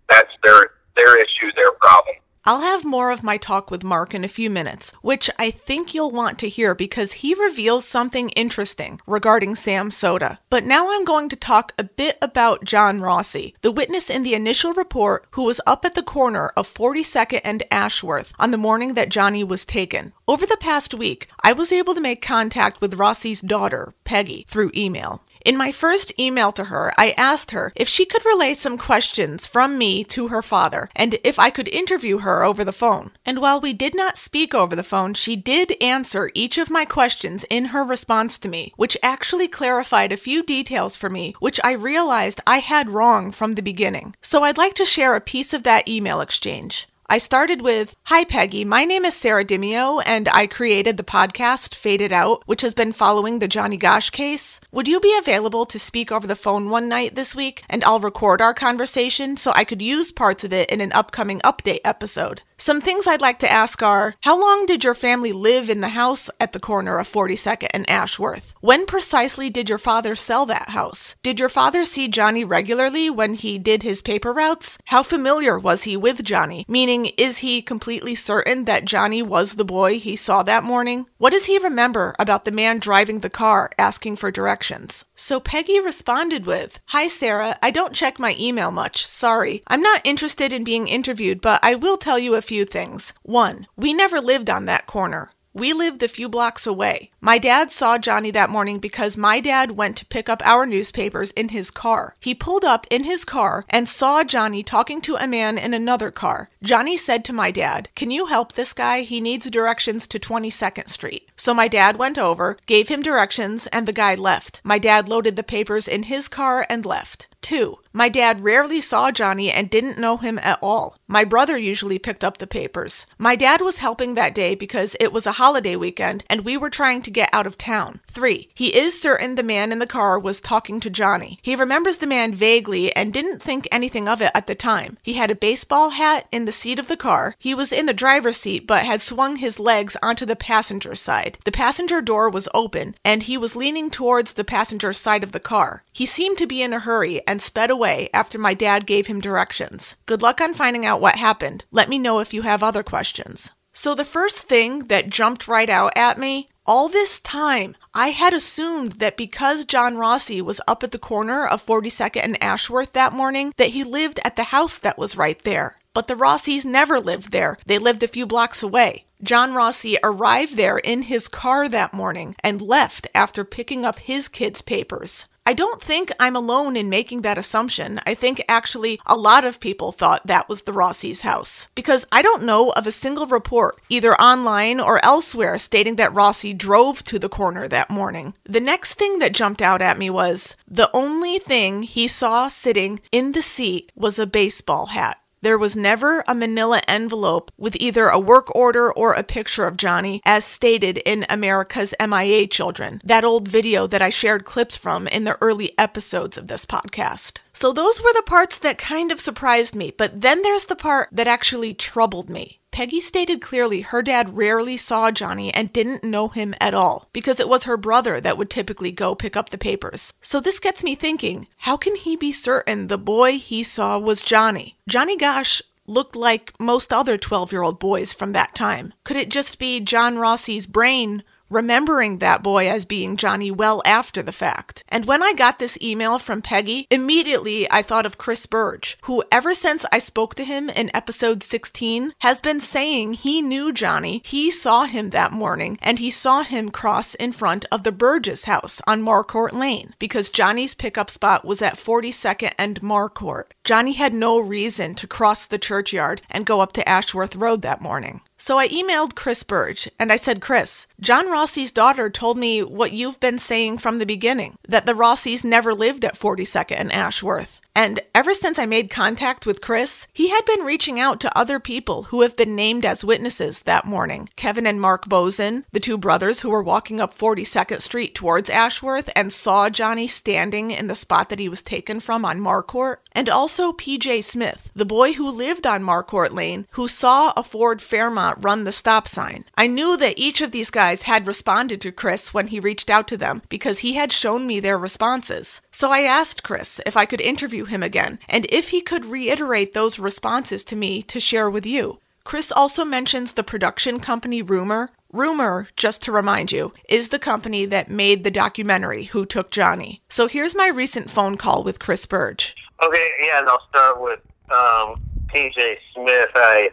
That's 0.09 0.31
their 0.43 0.71
their 0.95 1.21
issue, 1.21 1.51
their 1.55 1.71
problem. 1.73 2.15
I'll 2.43 2.61
have 2.61 2.83
more 2.83 3.11
of 3.11 3.23
my 3.23 3.37
talk 3.37 3.69
with 3.69 3.83
Mark 3.83 4.15
in 4.15 4.23
a 4.23 4.27
few 4.27 4.49
minutes, 4.49 4.91
which 5.03 5.29
I 5.37 5.51
think 5.51 5.93
you'll 5.93 6.09
want 6.09 6.39
to 6.39 6.49
hear 6.49 6.73
because 6.73 7.13
he 7.13 7.35
reveals 7.35 7.85
something 7.85 8.29
interesting 8.29 8.99
regarding 9.05 9.53
Sam 9.53 9.91
Soda. 9.91 10.39
But 10.49 10.63
now 10.63 10.91
I'm 10.91 11.05
going 11.05 11.29
to 11.29 11.35
talk 11.35 11.73
a 11.77 11.83
bit 11.83 12.17
about 12.19 12.63
John 12.63 12.99
Rossi, 12.99 13.53
the 13.61 13.71
witness 13.71 14.09
in 14.09 14.23
the 14.23 14.33
initial 14.33 14.73
report 14.73 15.27
who 15.31 15.45
was 15.45 15.61
up 15.67 15.85
at 15.85 15.93
the 15.93 16.01
corner 16.01 16.51
of 16.57 16.73
42nd 16.73 17.41
and 17.43 17.61
Ashworth 17.69 18.33
on 18.39 18.49
the 18.49 18.57
morning 18.57 18.95
that 18.95 19.09
Johnny 19.09 19.43
was 19.43 19.63
taken. 19.63 20.11
Over 20.27 20.47
the 20.47 20.57
past 20.59 20.95
week, 20.95 21.27
I 21.43 21.53
was 21.53 21.71
able 21.71 21.93
to 21.93 22.01
make 22.01 22.23
contact 22.23 22.81
with 22.81 22.95
Rossi's 22.95 23.41
daughter, 23.41 23.93
Peggy, 24.03 24.47
through 24.49 24.71
email. 24.75 25.23
In 25.43 25.57
my 25.57 25.71
first 25.71 26.13
email 26.19 26.51
to 26.51 26.65
her, 26.65 26.93
I 26.97 27.11
asked 27.17 27.51
her 27.51 27.73
if 27.75 27.87
she 27.87 28.05
could 28.05 28.25
relay 28.25 28.53
some 28.53 28.77
questions 28.77 29.47
from 29.47 29.77
me 29.77 30.03
to 30.05 30.27
her 30.27 30.41
father 30.41 30.89
and 30.95 31.17
if 31.23 31.39
I 31.39 31.49
could 31.49 31.67
interview 31.67 32.19
her 32.19 32.43
over 32.43 32.63
the 32.63 32.71
phone. 32.71 33.11
And 33.25 33.39
while 33.39 33.59
we 33.59 33.73
did 33.73 33.95
not 33.95 34.17
speak 34.17 34.53
over 34.53 34.75
the 34.75 34.83
phone, 34.83 35.13
she 35.15 35.35
did 35.35 35.75
answer 35.81 36.29
each 36.33 36.57
of 36.57 36.69
my 36.69 36.85
questions 36.85 37.43
in 37.49 37.65
her 37.65 37.83
response 37.83 38.37
to 38.39 38.49
me, 38.49 38.73
which 38.75 38.97
actually 39.01 39.47
clarified 39.47 40.11
a 40.11 40.17
few 40.17 40.43
details 40.43 40.95
for 40.95 41.09
me, 41.09 41.33
which 41.39 41.59
I 41.63 41.71
realized 41.71 42.41
I 42.45 42.59
had 42.59 42.89
wrong 42.89 43.31
from 43.31 43.55
the 43.55 43.63
beginning. 43.63 44.15
So 44.21 44.43
I'd 44.43 44.57
like 44.57 44.75
to 44.75 44.85
share 44.85 45.15
a 45.15 45.21
piece 45.21 45.53
of 45.53 45.63
that 45.63 45.87
email 45.87 46.21
exchange. 46.21 46.87
I 47.11 47.17
started 47.17 47.61
with 47.61 47.97
Hi, 48.03 48.23
Peggy. 48.23 48.63
My 48.63 48.85
name 48.85 49.03
is 49.03 49.13
Sarah 49.13 49.43
Dimio, 49.43 50.01
and 50.05 50.29
I 50.29 50.47
created 50.47 50.95
the 50.95 51.03
podcast 51.03 51.75
Faded 51.75 52.13
Out, 52.13 52.41
which 52.45 52.61
has 52.61 52.73
been 52.73 52.93
following 52.93 53.39
the 53.39 53.49
Johnny 53.49 53.75
Gosch 53.75 54.11
case. 54.11 54.61
Would 54.71 54.87
you 54.87 55.01
be 55.01 55.17
available 55.19 55.65
to 55.65 55.77
speak 55.77 56.09
over 56.09 56.25
the 56.25 56.37
phone 56.37 56.69
one 56.69 56.87
night 56.87 57.15
this 57.15 57.35
week? 57.35 57.63
And 57.69 57.83
I'll 57.83 57.99
record 57.99 58.39
our 58.39 58.53
conversation 58.53 59.35
so 59.35 59.51
I 59.53 59.65
could 59.65 59.81
use 59.81 60.09
parts 60.13 60.45
of 60.45 60.53
it 60.53 60.71
in 60.71 60.79
an 60.79 60.93
upcoming 60.93 61.41
update 61.41 61.81
episode. 61.83 62.43
Some 62.61 62.79
things 62.79 63.07
I'd 63.07 63.21
like 63.21 63.39
to 63.39 63.51
ask 63.51 63.81
are 63.81 64.13
How 64.21 64.39
long 64.39 64.67
did 64.67 64.83
your 64.83 64.93
family 64.93 65.31
live 65.31 65.67
in 65.67 65.81
the 65.81 65.97
house 65.97 66.29
at 66.39 66.51
the 66.51 66.59
corner 66.59 66.99
of 66.99 67.11
42nd 67.11 67.69
and 67.73 67.89
Ashworth? 67.89 68.53
When 68.61 68.85
precisely 68.85 69.49
did 69.49 69.67
your 69.67 69.79
father 69.79 70.13
sell 70.13 70.45
that 70.45 70.69
house? 70.69 71.15
Did 71.23 71.39
your 71.39 71.49
father 71.49 71.83
see 71.83 72.07
Johnny 72.07 72.45
regularly 72.45 73.09
when 73.09 73.33
he 73.33 73.57
did 73.57 73.81
his 73.81 74.03
paper 74.03 74.31
routes? 74.31 74.77
How 74.85 75.01
familiar 75.01 75.57
was 75.57 75.85
he 75.85 75.97
with 75.97 76.23
Johnny? 76.23 76.63
Meaning, 76.67 77.07
is 77.17 77.39
he 77.39 77.63
completely 77.63 78.13
certain 78.13 78.65
that 78.65 78.85
Johnny 78.85 79.23
was 79.23 79.53
the 79.53 79.65
boy 79.65 79.97
he 79.97 80.15
saw 80.15 80.43
that 80.43 80.63
morning? 80.63 81.07
What 81.17 81.33
does 81.33 81.45
he 81.45 81.57
remember 81.57 82.13
about 82.19 82.45
the 82.45 82.51
man 82.51 82.77
driving 82.77 83.21
the 83.21 83.31
car 83.31 83.71
asking 83.79 84.17
for 84.17 84.29
directions? 84.29 85.03
So 85.21 85.39
Peggy 85.39 85.79
responded 85.79 86.47
with 86.47 86.79
Hi, 86.87 87.07
Sarah. 87.07 87.55
I 87.61 87.69
don't 87.69 87.93
check 87.93 88.17
my 88.17 88.35
email 88.39 88.71
much. 88.71 89.05
Sorry. 89.05 89.61
I'm 89.67 89.83
not 89.83 90.01
interested 90.03 90.51
in 90.51 90.63
being 90.63 90.87
interviewed, 90.87 91.41
but 91.41 91.59
I 91.61 91.75
will 91.75 91.97
tell 91.97 92.17
you 92.17 92.33
a 92.33 92.41
few 92.41 92.65
things. 92.65 93.13
One, 93.21 93.67
we 93.77 93.93
never 93.93 94.19
lived 94.19 94.49
on 94.49 94.65
that 94.65 94.87
corner. 94.87 95.29
We 95.53 95.73
lived 95.73 96.01
a 96.01 96.07
few 96.07 96.27
blocks 96.27 96.65
away. 96.65 97.11
My 97.19 97.37
dad 97.37 97.71
saw 97.71 97.97
Johnny 97.97 98.31
that 98.31 98.49
morning 98.49 98.79
because 98.79 99.15
my 99.17 99.41
dad 99.41 99.71
went 99.71 99.97
to 99.97 100.05
pick 100.05 100.27
up 100.27 100.41
our 100.43 100.65
newspapers 100.65 101.31
in 101.31 101.49
his 101.49 101.69
car. 101.69 102.15
He 102.19 102.33
pulled 102.33 102.63
up 102.63 102.87
in 102.89 103.03
his 103.03 103.23
car 103.23 103.65
and 103.69 103.87
saw 103.87 104.23
Johnny 104.23 104.63
talking 104.63 105.01
to 105.01 105.17
a 105.17 105.27
man 105.27 105.57
in 105.57 105.73
another 105.73 106.09
car. 106.09 106.49
Johnny 106.63 106.95
said 106.95 107.23
to 107.25 107.33
my 107.33 107.51
dad, 107.51 107.89
Can 107.95 108.09
you 108.11 108.27
help 108.27 108.53
this 108.53 108.73
guy? 108.73 109.01
He 109.01 109.21
needs 109.21 109.49
directions 109.51 110.07
to 110.07 110.19
22nd 110.19 110.89
Street. 110.89 111.29
So 111.41 111.55
my 111.55 111.67
dad 111.67 111.97
went 111.97 112.19
over, 112.19 112.55
gave 112.67 112.87
him 112.87 113.01
directions, 113.01 113.65
and 113.73 113.87
the 113.87 113.91
guy 113.91 114.13
left. 114.13 114.61
My 114.63 114.77
dad 114.77 115.09
loaded 115.09 115.35
the 115.35 115.41
papers 115.41 115.87
in 115.87 116.03
his 116.03 116.27
car 116.27 116.67
and 116.69 116.85
left. 116.85 117.27
2. 117.41 117.77
My 117.93 118.07
dad 118.07 118.41
rarely 118.41 118.79
saw 118.79 119.11
Johnny 119.11 119.51
and 119.51 119.69
didn't 119.69 119.99
know 119.99 120.17
him 120.17 120.39
at 120.39 120.59
all. 120.61 120.95
My 121.07 121.25
brother 121.25 121.57
usually 121.57 121.99
picked 121.99 122.23
up 122.23 122.37
the 122.37 122.47
papers. 122.47 123.05
My 123.17 123.35
dad 123.35 123.59
was 123.61 123.77
helping 123.77 124.15
that 124.15 124.33
day 124.33 124.55
because 124.55 124.95
it 124.99 125.11
was 125.11 125.25
a 125.25 125.33
holiday 125.33 125.75
weekend 125.75 126.23
and 126.29 126.45
we 126.45 126.55
were 126.55 126.69
trying 126.69 127.01
to 127.01 127.11
get 127.11 127.29
out 127.33 127.45
of 127.45 127.57
town. 127.57 127.99
3. 128.07 128.49
He 128.53 128.77
is 128.77 129.01
certain 129.01 129.35
the 129.35 129.43
man 129.43 129.71
in 129.71 129.79
the 129.79 129.87
car 129.87 130.17
was 130.17 130.39
talking 130.39 130.79
to 130.79 130.89
Johnny. 130.89 131.39
He 131.41 131.55
remembers 131.55 131.97
the 131.97 132.07
man 132.07 132.33
vaguely 132.33 132.95
and 132.95 133.11
didn't 133.11 133.41
think 133.41 133.67
anything 133.71 134.07
of 134.07 134.21
it 134.21 134.31
at 134.33 134.47
the 134.47 134.55
time. 134.55 134.97
He 135.01 135.13
had 135.13 135.31
a 135.31 135.35
baseball 135.35 135.89
hat 135.89 136.27
in 136.31 136.45
the 136.45 136.53
seat 136.53 136.79
of 136.79 136.87
the 136.87 136.97
car. 136.97 137.35
He 137.39 137.53
was 137.53 137.73
in 137.73 137.87
the 137.87 137.93
driver's 137.93 138.37
seat 138.37 138.67
but 138.67 138.85
had 138.85 139.01
swung 139.01 139.37
his 139.37 139.59
legs 139.59 139.97
onto 140.01 140.25
the 140.25 140.35
passenger 140.37 140.95
side. 140.95 141.30
The 141.43 141.51
passenger 141.51 142.01
door 142.01 142.29
was 142.29 142.49
open 142.53 142.95
and 143.03 143.23
he 143.23 143.37
was 143.37 143.55
leaning 143.55 143.89
towards 143.89 144.33
the 144.33 144.43
passenger 144.43 144.93
side 144.93 145.23
of 145.23 145.31
the 145.31 145.39
car. 145.39 145.83
He 145.93 146.05
seemed 146.05 146.37
to 146.39 146.47
be 146.47 146.61
in 146.61 146.73
a 146.73 146.79
hurry 146.79 147.25
and 147.27 147.41
sped 147.41 147.71
away 147.71 148.09
after 148.13 148.37
my 148.37 148.53
dad 148.53 148.85
gave 148.85 149.07
him 149.07 149.19
directions. 149.21 149.95
Good 150.05 150.21
luck 150.21 150.41
on 150.41 150.53
finding 150.53 150.85
out 150.85 151.01
what 151.01 151.15
happened. 151.15 151.65
Let 151.71 151.89
me 151.89 151.99
know 151.99 152.19
if 152.19 152.33
you 152.33 152.41
have 152.43 152.63
other 152.63 152.83
questions. 152.83 153.51
So, 153.73 153.95
the 153.95 154.03
first 154.03 154.49
thing 154.49 154.87
that 154.87 155.09
jumped 155.09 155.47
right 155.47 155.69
out 155.69 155.93
at 155.95 156.17
me 156.17 156.49
all 156.65 156.89
this 156.89 157.19
time, 157.19 157.75
I 157.93 158.09
had 158.09 158.33
assumed 158.33 158.93
that 158.93 159.17
because 159.17 159.65
John 159.65 159.97
Rossi 159.97 160.41
was 160.41 160.61
up 160.67 160.83
at 160.83 160.91
the 160.91 160.99
corner 160.99 161.45
of 161.45 161.65
42nd 161.65 162.23
and 162.23 162.43
Ashworth 162.43 162.93
that 162.93 163.13
morning, 163.13 163.53
that 163.57 163.69
he 163.69 163.83
lived 163.83 164.19
at 164.23 164.35
the 164.35 164.43
house 164.55 164.77
that 164.77 164.97
was 164.97 165.17
right 165.17 165.41
there. 165.43 165.77
But 165.93 166.07
the 166.07 166.15
Rossis 166.15 166.65
never 166.65 166.99
lived 166.99 167.31
there. 167.31 167.57
They 167.65 167.77
lived 167.77 168.03
a 168.03 168.07
few 168.07 168.25
blocks 168.25 168.61
away. 168.61 169.05
John 169.23 169.53
Rossi 169.53 169.97
arrived 170.03 170.57
there 170.57 170.79
in 170.79 171.03
his 171.03 171.27
car 171.27 171.69
that 171.69 171.93
morning 171.93 172.35
and 172.43 172.61
left 172.61 173.07
after 173.13 173.43
picking 173.43 173.85
up 173.85 173.99
his 173.99 174.27
kids' 174.27 174.61
papers. 174.61 175.27
I 175.43 175.53
don't 175.53 175.81
think 175.81 176.11
I'm 176.19 176.35
alone 176.35 176.75
in 176.75 176.89
making 176.89 177.23
that 177.23 177.37
assumption. 177.37 177.99
I 178.05 178.13
think 178.13 178.43
actually 178.47 178.99
a 179.07 179.15
lot 179.15 179.43
of 179.43 179.59
people 179.59 179.91
thought 179.91 180.27
that 180.27 180.47
was 180.47 180.61
the 180.61 180.73
Rossi's 180.73 181.21
house. 181.21 181.67
Because 181.73 182.05
I 182.11 182.21
don't 182.21 182.43
know 182.43 182.71
of 182.71 182.85
a 182.85 182.91
single 182.91 183.25
report, 183.25 183.81
either 183.89 184.13
online 184.15 184.79
or 184.79 185.03
elsewhere, 185.03 185.57
stating 185.57 185.95
that 185.95 186.13
Rossi 186.13 186.53
drove 186.53 187.03
to 187.05 187.17
the 187.17 187.29
corner 187.29 187.67
that 187.67 187.89
morning. 187.89 188.35
The 188.43 188.59
next 188.59 188.95
thing 188.95 189.17
that 189.19 189.33
jumped 189.33 189.63
out 189.63 189.81
at 189.81 189.97
me 189.97 190.11
was 190.11 190.55
the 190.67 190.91
only 190.93 191.39
thing 191.39 191.83
he 191.83 192.07
saw 192.07 192.47
sitting 192.47 192.99
in 193.11 193.31
the 193.31 193.41
seat 193.41 193.91
was 193.95 194.19
a 194.19 194.27
baseball 194.27 194.87
hat. 194.87 195.20
There 195.43 195.57
was 195.57 195.75
never 195.75 196.23
a 196.27 196.35
manila 196.35 196.81
envelope 196.87 197.51
with 197.57 197.75
either 197.79 198.09
a 198.09 198.19
work 198.19 198.55
order 198.55 198.93
or 198.93 199.13
a 199.13 199.23
picture 199.23 199.65
of 199.65 199.75
Johnny, 199.75 200.21
as 200.23 200.45
stated 200.45 200.99
in 200.99 201.25
America's 201.31 201.95
MIA 201.99 202.45
Children, 202.45 203.01
that 203.03 203.25
old 203.25 203.47
video 203.47 203.87
that 203.87 204.03
I 204.03 204.11
shared 204.11 204.45
clips 204.45 204.77
from 204.77 205.07
in 205.07 205.23
the 205.23 205.39
early 205.41 205.73
episodes 205.79 206.37
of 206.37 206.45
this 206.45 206.67
podcast. 206.67 207.39
So 207.53 207.73
those 207.73 207.99
were 207.99 208.13
the 208.13 208.21
parts 208.21 208.59
that 208.59 208.77
kind 208.77 209.11
of 209.11 209.19
surprised 209.19 209.75
me, 209.75 209.91
but 209.97 210.21
then 210.21 210.43
there's 210.43 210.65
the 210.65 210.75
part 210.75 211.09
that 211.11 211.27
actually 211.27 211.73
troubled 211.73 212.29
me. 212.29 212.60
Peggy 212.81 212.99
stated 212.99 213.41
clearly 213.41 213.81
her 213.81 214.01
dad 214.01 214.35
rarely 214.35 214.75
saw 214.75 215.11
Johnny 215.11 215.53
and 215.53 215.71
didn't 215.71 216.03
know 216.03 216.29
him 216.29 216.55
at 216.59 216.73
all 216.73 217.07
because 217.13 217.39
it 217.39 217.47
was 217.47 217.65
her 217.65 217.77
brother 217.77 218.19
that 218.19 218.39
would 218.39 218.49
typically 218.49 218.91
go 218.91 219.13
pick 219.13 219.37
up 219.37 219.49
the 219.49 219.57
papers. 219.59 220.11
So 220.19 220.39
this 220.39 220.59
gets 220.59 220.83
me 220.83 220.95
thinking 220.95 221.47
how 221.57 221.77
can 221.77 221.95
he 221.95 222.15
be 222.15 222.31
certain 222.31 222.87
the 222.87 222.97
boy 222.97 223.33
he 223.33 223.61
saw 223.63 223.99
was 223.99 224.23
Johnny? 224.23 224.79
Johnny 224.89 225.15
Gosch 225.15 225.61
looked 225.85 226.15
like 226.15 226.59
most 226.59 226.91
other 226.91 227.19
12 227.19 227.51
year 227.51 227.61
old 227.61 227.77
boys 227.77 228.13
from 228.13 228.31
that 228.31 228.55
time. 228.55 228.93
Could 229.03 229.17
it 229.17 229.29
just 229.29 229.59
be 229.59 229.79
John 229.79 230.17
Rossi's 230.17 230.65
brain 230.65 231.23
remembering 231.51 232.17
that 232.17 232.41
boy 232.41 232.69
as 232.69 232.85
being 232.85 233.17
Johnny 233.17 233.51
well 233.51 233.83
after 233.85 234.23
the 234.23 234.31
fact. 234.31 234.83
And 234.89 235.05
when 235.05 235.21
I 235.21 235.33
got 235.33 235.59
this 235.59 235.77
email 235.81 236.17
from 236.17 236.41
Peggy, 236.41 236.87
immediately 236.89 237.69
I 237.69 237.81
thought 237.81 238.05
of 238.05 238.17
Chris 238.17 238.45
Burge, 238.45 238.97
who 239.03 239.23
ever 239.31 239.53
since 239.53 239.85
I 239.91 239.99
spoke 239.99 240.33
to 240.35 240.45
him 240.45 240.69
in 240.69 240.89
episode 240.93 241.43
16 241.43 242.13
has 242.19 242.41
been 242.41 242.59
saying 242.59 243.13
he 243.13 243.41
knew 243.41 243.73
Johnny. 243.73 244.21
He 244.23 244.49
saw 244.49 244.85
him 244.85 245.09
that 245.09 245.33
morning 245.33 245.77
and 245.81 245.99
he 245.99 246.09
saw 246.09 246.43
him 246.43 246.69
cross 246.69 247.15
in 247.15 247.33
front 247.33 247.65
of 247.71 247.83
the 247.83 247.91
Burge's 247.91 248.45
house 248.45 248.81
on 248.87 249.03
Marcourt 249.03 249.51
Lane 249.51 249.93
because 249.99 250.29
Johnny's 250.29 250.73
pickup 250.73 251.09
spot 251.09 251.43
was 251.43 251.61
at 251.61 251.75
42nd 251.75 252.53
and 252.57 252.81
Marcourt. 252.81 253.51
Johnny 253.63 253.93
had 253.93 254.13
no 254.13 254.39
reason 254.39 254.95
to 254.95 255.07
cross 255.07 255.45
the 255.45 255.59
churchyard 255.59 256.21
and 256.29 256.45
go 256.45 256.61
up 256.61 256.71
to 256.73 256.87
Ashworth 256.87 257.35
Road 257.35 257.61
that 257.61 257.81
morning. 257.81 258.21
So 258.41 258.57
I 258.57 258.69
emailed 258.69 259.13
Chris 259.13 259.43
Burge 259.43 259.87
and 259.99 260.11
I 260.11 260.15
said, 260.15 260.41
Chris, 260.41 260.87
John 260.99 261.29
Rossi's 261.29 261.71
daughter 261.71 262.09
told 262.09 262.39
me 262.39 262.63
what 262.63 262.91
you've 262.91 263.19
been 263.19 263.37
saying 263.37 263.77
from 263.77 263.99
the 263.99 264.05
beginning 264.07 264.57
that 264.67 264.87
the 264.87 264.95
Rossis 264.95 265.43
never 265.43 265.75
lived 265.75 266.03
at 266.03 266.17
42nd 266.17 266.71
and 266.71 266.91
Ashworth. 266.91 267.60
And 267.75 268.01
ever 268.13 268.33
since 268.33 268.59
I 268.59 268.65
made 268.65 268.89
contact 268.89 269.45
with 269.45 269.61
Chris, 269.61 270.05
he 270.11 270.29
had 270.29 270.45
been 270.45 270.65
reaching 270.65 270.99
out 270.99 271.19
to 271.21 271.37
other 271.37 271.59
people 271.59 272.03
who 272.03 272.21
have 272.21 272.35
been 272.35 272.55
named 272.55 272.85
as 272.85 273.05
witnesses 273.05 273.61
that 273.61 273.85
morning 273.85 274.29
Kevin 274.35 274.67
and 274.67 274.81
Mark 274.81 275.07
Bozen, 275.07 275.63
the 275.71 275.79
two 275.79 275.97
brothers 275.97 276.41
who 276.41 276.49
were 276.49 276.61
walking 276.61 276.99
up 276.99 277.17
42nd 277.17 277.81
Street 277.81 278.13
towards 278.13 278.49
Ashworth 278.49 279.09
and 279.15 279.31
saw 279.31 279.69
Johnny 279.69 280.07
standing 280.07 280.71
in 280.71 280.87
the 280.87 280.95
spot 280.95 281.29
that 281.29 281.39
he 281.39 281.47
was 281.47 281.61
taken 281.61 281.99
from 281.99 282.25
on 282.25 282.39
Marcourt, 282.39 282.97
and 283.13 283.29
also 283.29 283.71
PJ 283.71 284.23
Smith, 284.23 284.71
the 284.75 284.85
boy 284.85 285.13
who 285.13 285.29
lived 285.29 285.65
on 285.65 285.83
Marcourt 285.83 286.33
Lane, 286.33 286.67
who 286.71 286.87
saw 286.87 287.31
a 287.37 287.43
Ford 287.43 287.81
Fairmont 287.81 288.37
run 288.41 288.65
the 288.65 288.71
stop 288.71 289.07
sign. 289.07 289.45
I 289.55 289.67
knew 289.67 289.95
that 289.97 290.19
each 290.19 290.41
of 290.41 290.51
these 290.51 290.71
guys 290.71 291.03
had 291.03 291.27
responded 291.27 291.79
to 291.81 291.91
Chris 291.91 292.33
when 292.33 292.47
he 292.47 292.59
reached 292.59 292.89
out 292.89 293.07
to 293.07 293.17
them 293.17 293.41
because 293.47 293.79
he 293.79 293.93
had 293.93 294.11
shown 294.11 294.45
me 294.45 294.59
their 294.59 294.77
responses. 294.77 295.61
So 295.71 295.91
I 295.91 296.01
asked 296.01 296.43
Chris 296.43 296.81
if 296.85 296.97
I 296.97 297.05
could 297.05 297.21
interview 297.21 297.65
him 297.65 297.81
again, 297.81 298.19
and 298.27 298.45
if 298.49 298.69
he 298.69 298.81
could 298.81 299.05
reiterate 299.05 299.73
those 299.73 299.99
responses 299.99 300.63
to 300.65 300.75
me 300.75 301.01
to 301.03 301.19
share 301.19 301.49
with 301.49 301.65
you. 301.65 301.99
Chris 302.23 302.51
also 302.51 302.85
mentions 302.85 303.33
the 303.33 303.43
production 303.43 303.99
company 303.99 304.41
Rumor. 304.41 304.91
Rumor, 305.11 305.67
just 305.75 306.01
to 306.03 306.11
remind 306.11 306.51
you, 306.51 306.73
is 306.87 307.09
the 307.09 307.19
company 307.19 307.65
that 307.65 307.89
made 307.89 308.23
the 308.23 308.31
documentary 308.31 309.05
Who 309.05 309.25
Took 309.25 309.49
Johnny. 309.49 310.01
So 310.09 310.27
here's 310.27 310.55
my 310.55 310.67
recent 310.67 311.09
phone 311.09 311.37
call 311.37 311.63
with 311.63 311.79
Chris 311.79 312.05
Burge. 312.05 312.55
Okay, 312.83 313.11
yeah, 313.21 313.39
and 313.39 313.49
I'll 313.49 313.67
start 313.69 314.01
with 314.01 314.19
um, 314.51 315.01
PJ 315.27 315.77
Smith. 315.93 316.29
I 316.35 316.69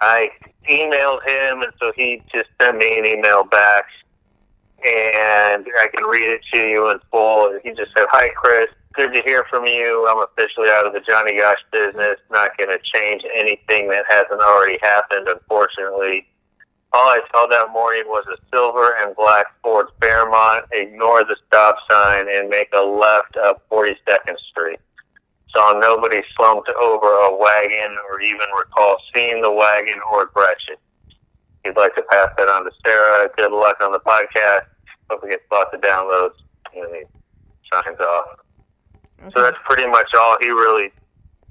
I 0.00 0.30
emailed 0.68 1.26
him, 1.26 1.62
and 1.62 1.72
so 1.78 1.92
he 1.94 2.22
just 2.34 2.48
sent 2.60 2.76
me 2.76 2.98
an 2.98 3.06
email 3.06 3.44
back, 3.44 3.84
and 4.84 5.66
I 5.80 5.88
can 5.94 6.04
read 6.04 6.30
it 6.30 6.40
to 6.52 6.58
you 6.58 6.90
in 6.90 6.98
full. 7.10 7.58
He 7.62 7.70
just 7.70 7.92
said, 7.96 8.06
"Hi, 8.10 8.28
Chris 8.30 8.68
good 8.94 9.12
to 9.14 9.22
hear 9.22 9.44
from 9.48 9.66
you. 9.66 10.06
I'm 10.08 10.24
officially 10.30 10.68
out 10.68 10.86
of 10.86 10.92
the 10.92 11.00
Johnny 11.00 11.36
Gosch 11.36 11.58
business. 11.70 12.18
Not 12.30 12.56
going 12.58 12.70
to 12.70 12.78
change 12.82 13.22
anything 13.34 13.88
that 13.88 14.04
hasn't 14.08 14.40
already 14.40 14.78
happened, 14.82 15.28
unfortunately. 15.28 16.26
All 16.92 17.08
I 17.08 17.20
saw 17.32 17.46
that 17.46 17.72
morning 17.72 18.04
was 18.06 18.24
a 18.28 18.36
silver 18.54 18.94
and 19.00 19.16
black 19.16 19.46
Ford 19.62 19.86
Fairmont. 20.00 20.66
Ignore 20.72 21.24
the 21.24 21.36
stop 21.46 21.76
sign 21.90 22.26
and 22.28 22.50
make 22.50 22.68
a 22.74 22.82
left 22.82 23.36
up 23.36 23.66
42nd 23.70 24.38
Street. 24.50 24.78
Saw 25.54 25.78
nobody 25.78 26.22
slumped 26.36 26.68
over 26.68 27.06
a 27.06 27.36
wagon 27.36 27.96
or 28.10 28.20
even 28.20 28.46
recall 28.58 28.96
seeing 29.14 29.40
the 29.40 29.52
wagon 29.52 30.00
or 30.12 30.26
Gretchen. 30.26 30.76
You'd 31.64 31.76
like 31.76 31.94
to 31.94 32.02
pass 32.10 32.28
that 32.36 32.48
on 32.48 32.64
to 32.64 32.70
Sarah, 32.84 33.28
good 33.36 33.52
luck 33.52 33.76
on 33.80 33.92
the 33.92 34.00
podcast. 34.00 34.66
Hope 35.10 35.22
we 35.22 35.30
get 35.30 35.42
lots 35.50 35.70
of 35.72 35.80
downloads. 35.80 36.34
And 36.74 36.84
then 36.84 36.94
he 36.94 37.04
signs 37.72 38.00
off. 38.00 38.26
Okay. 39.20 39.30
So 39.34 39.42
that's 39.42 39.58
pretty 39.64 39.86
much 39.86 40.08
all 40.18 40.36
he 40.40 40.50
really 40.50 40.90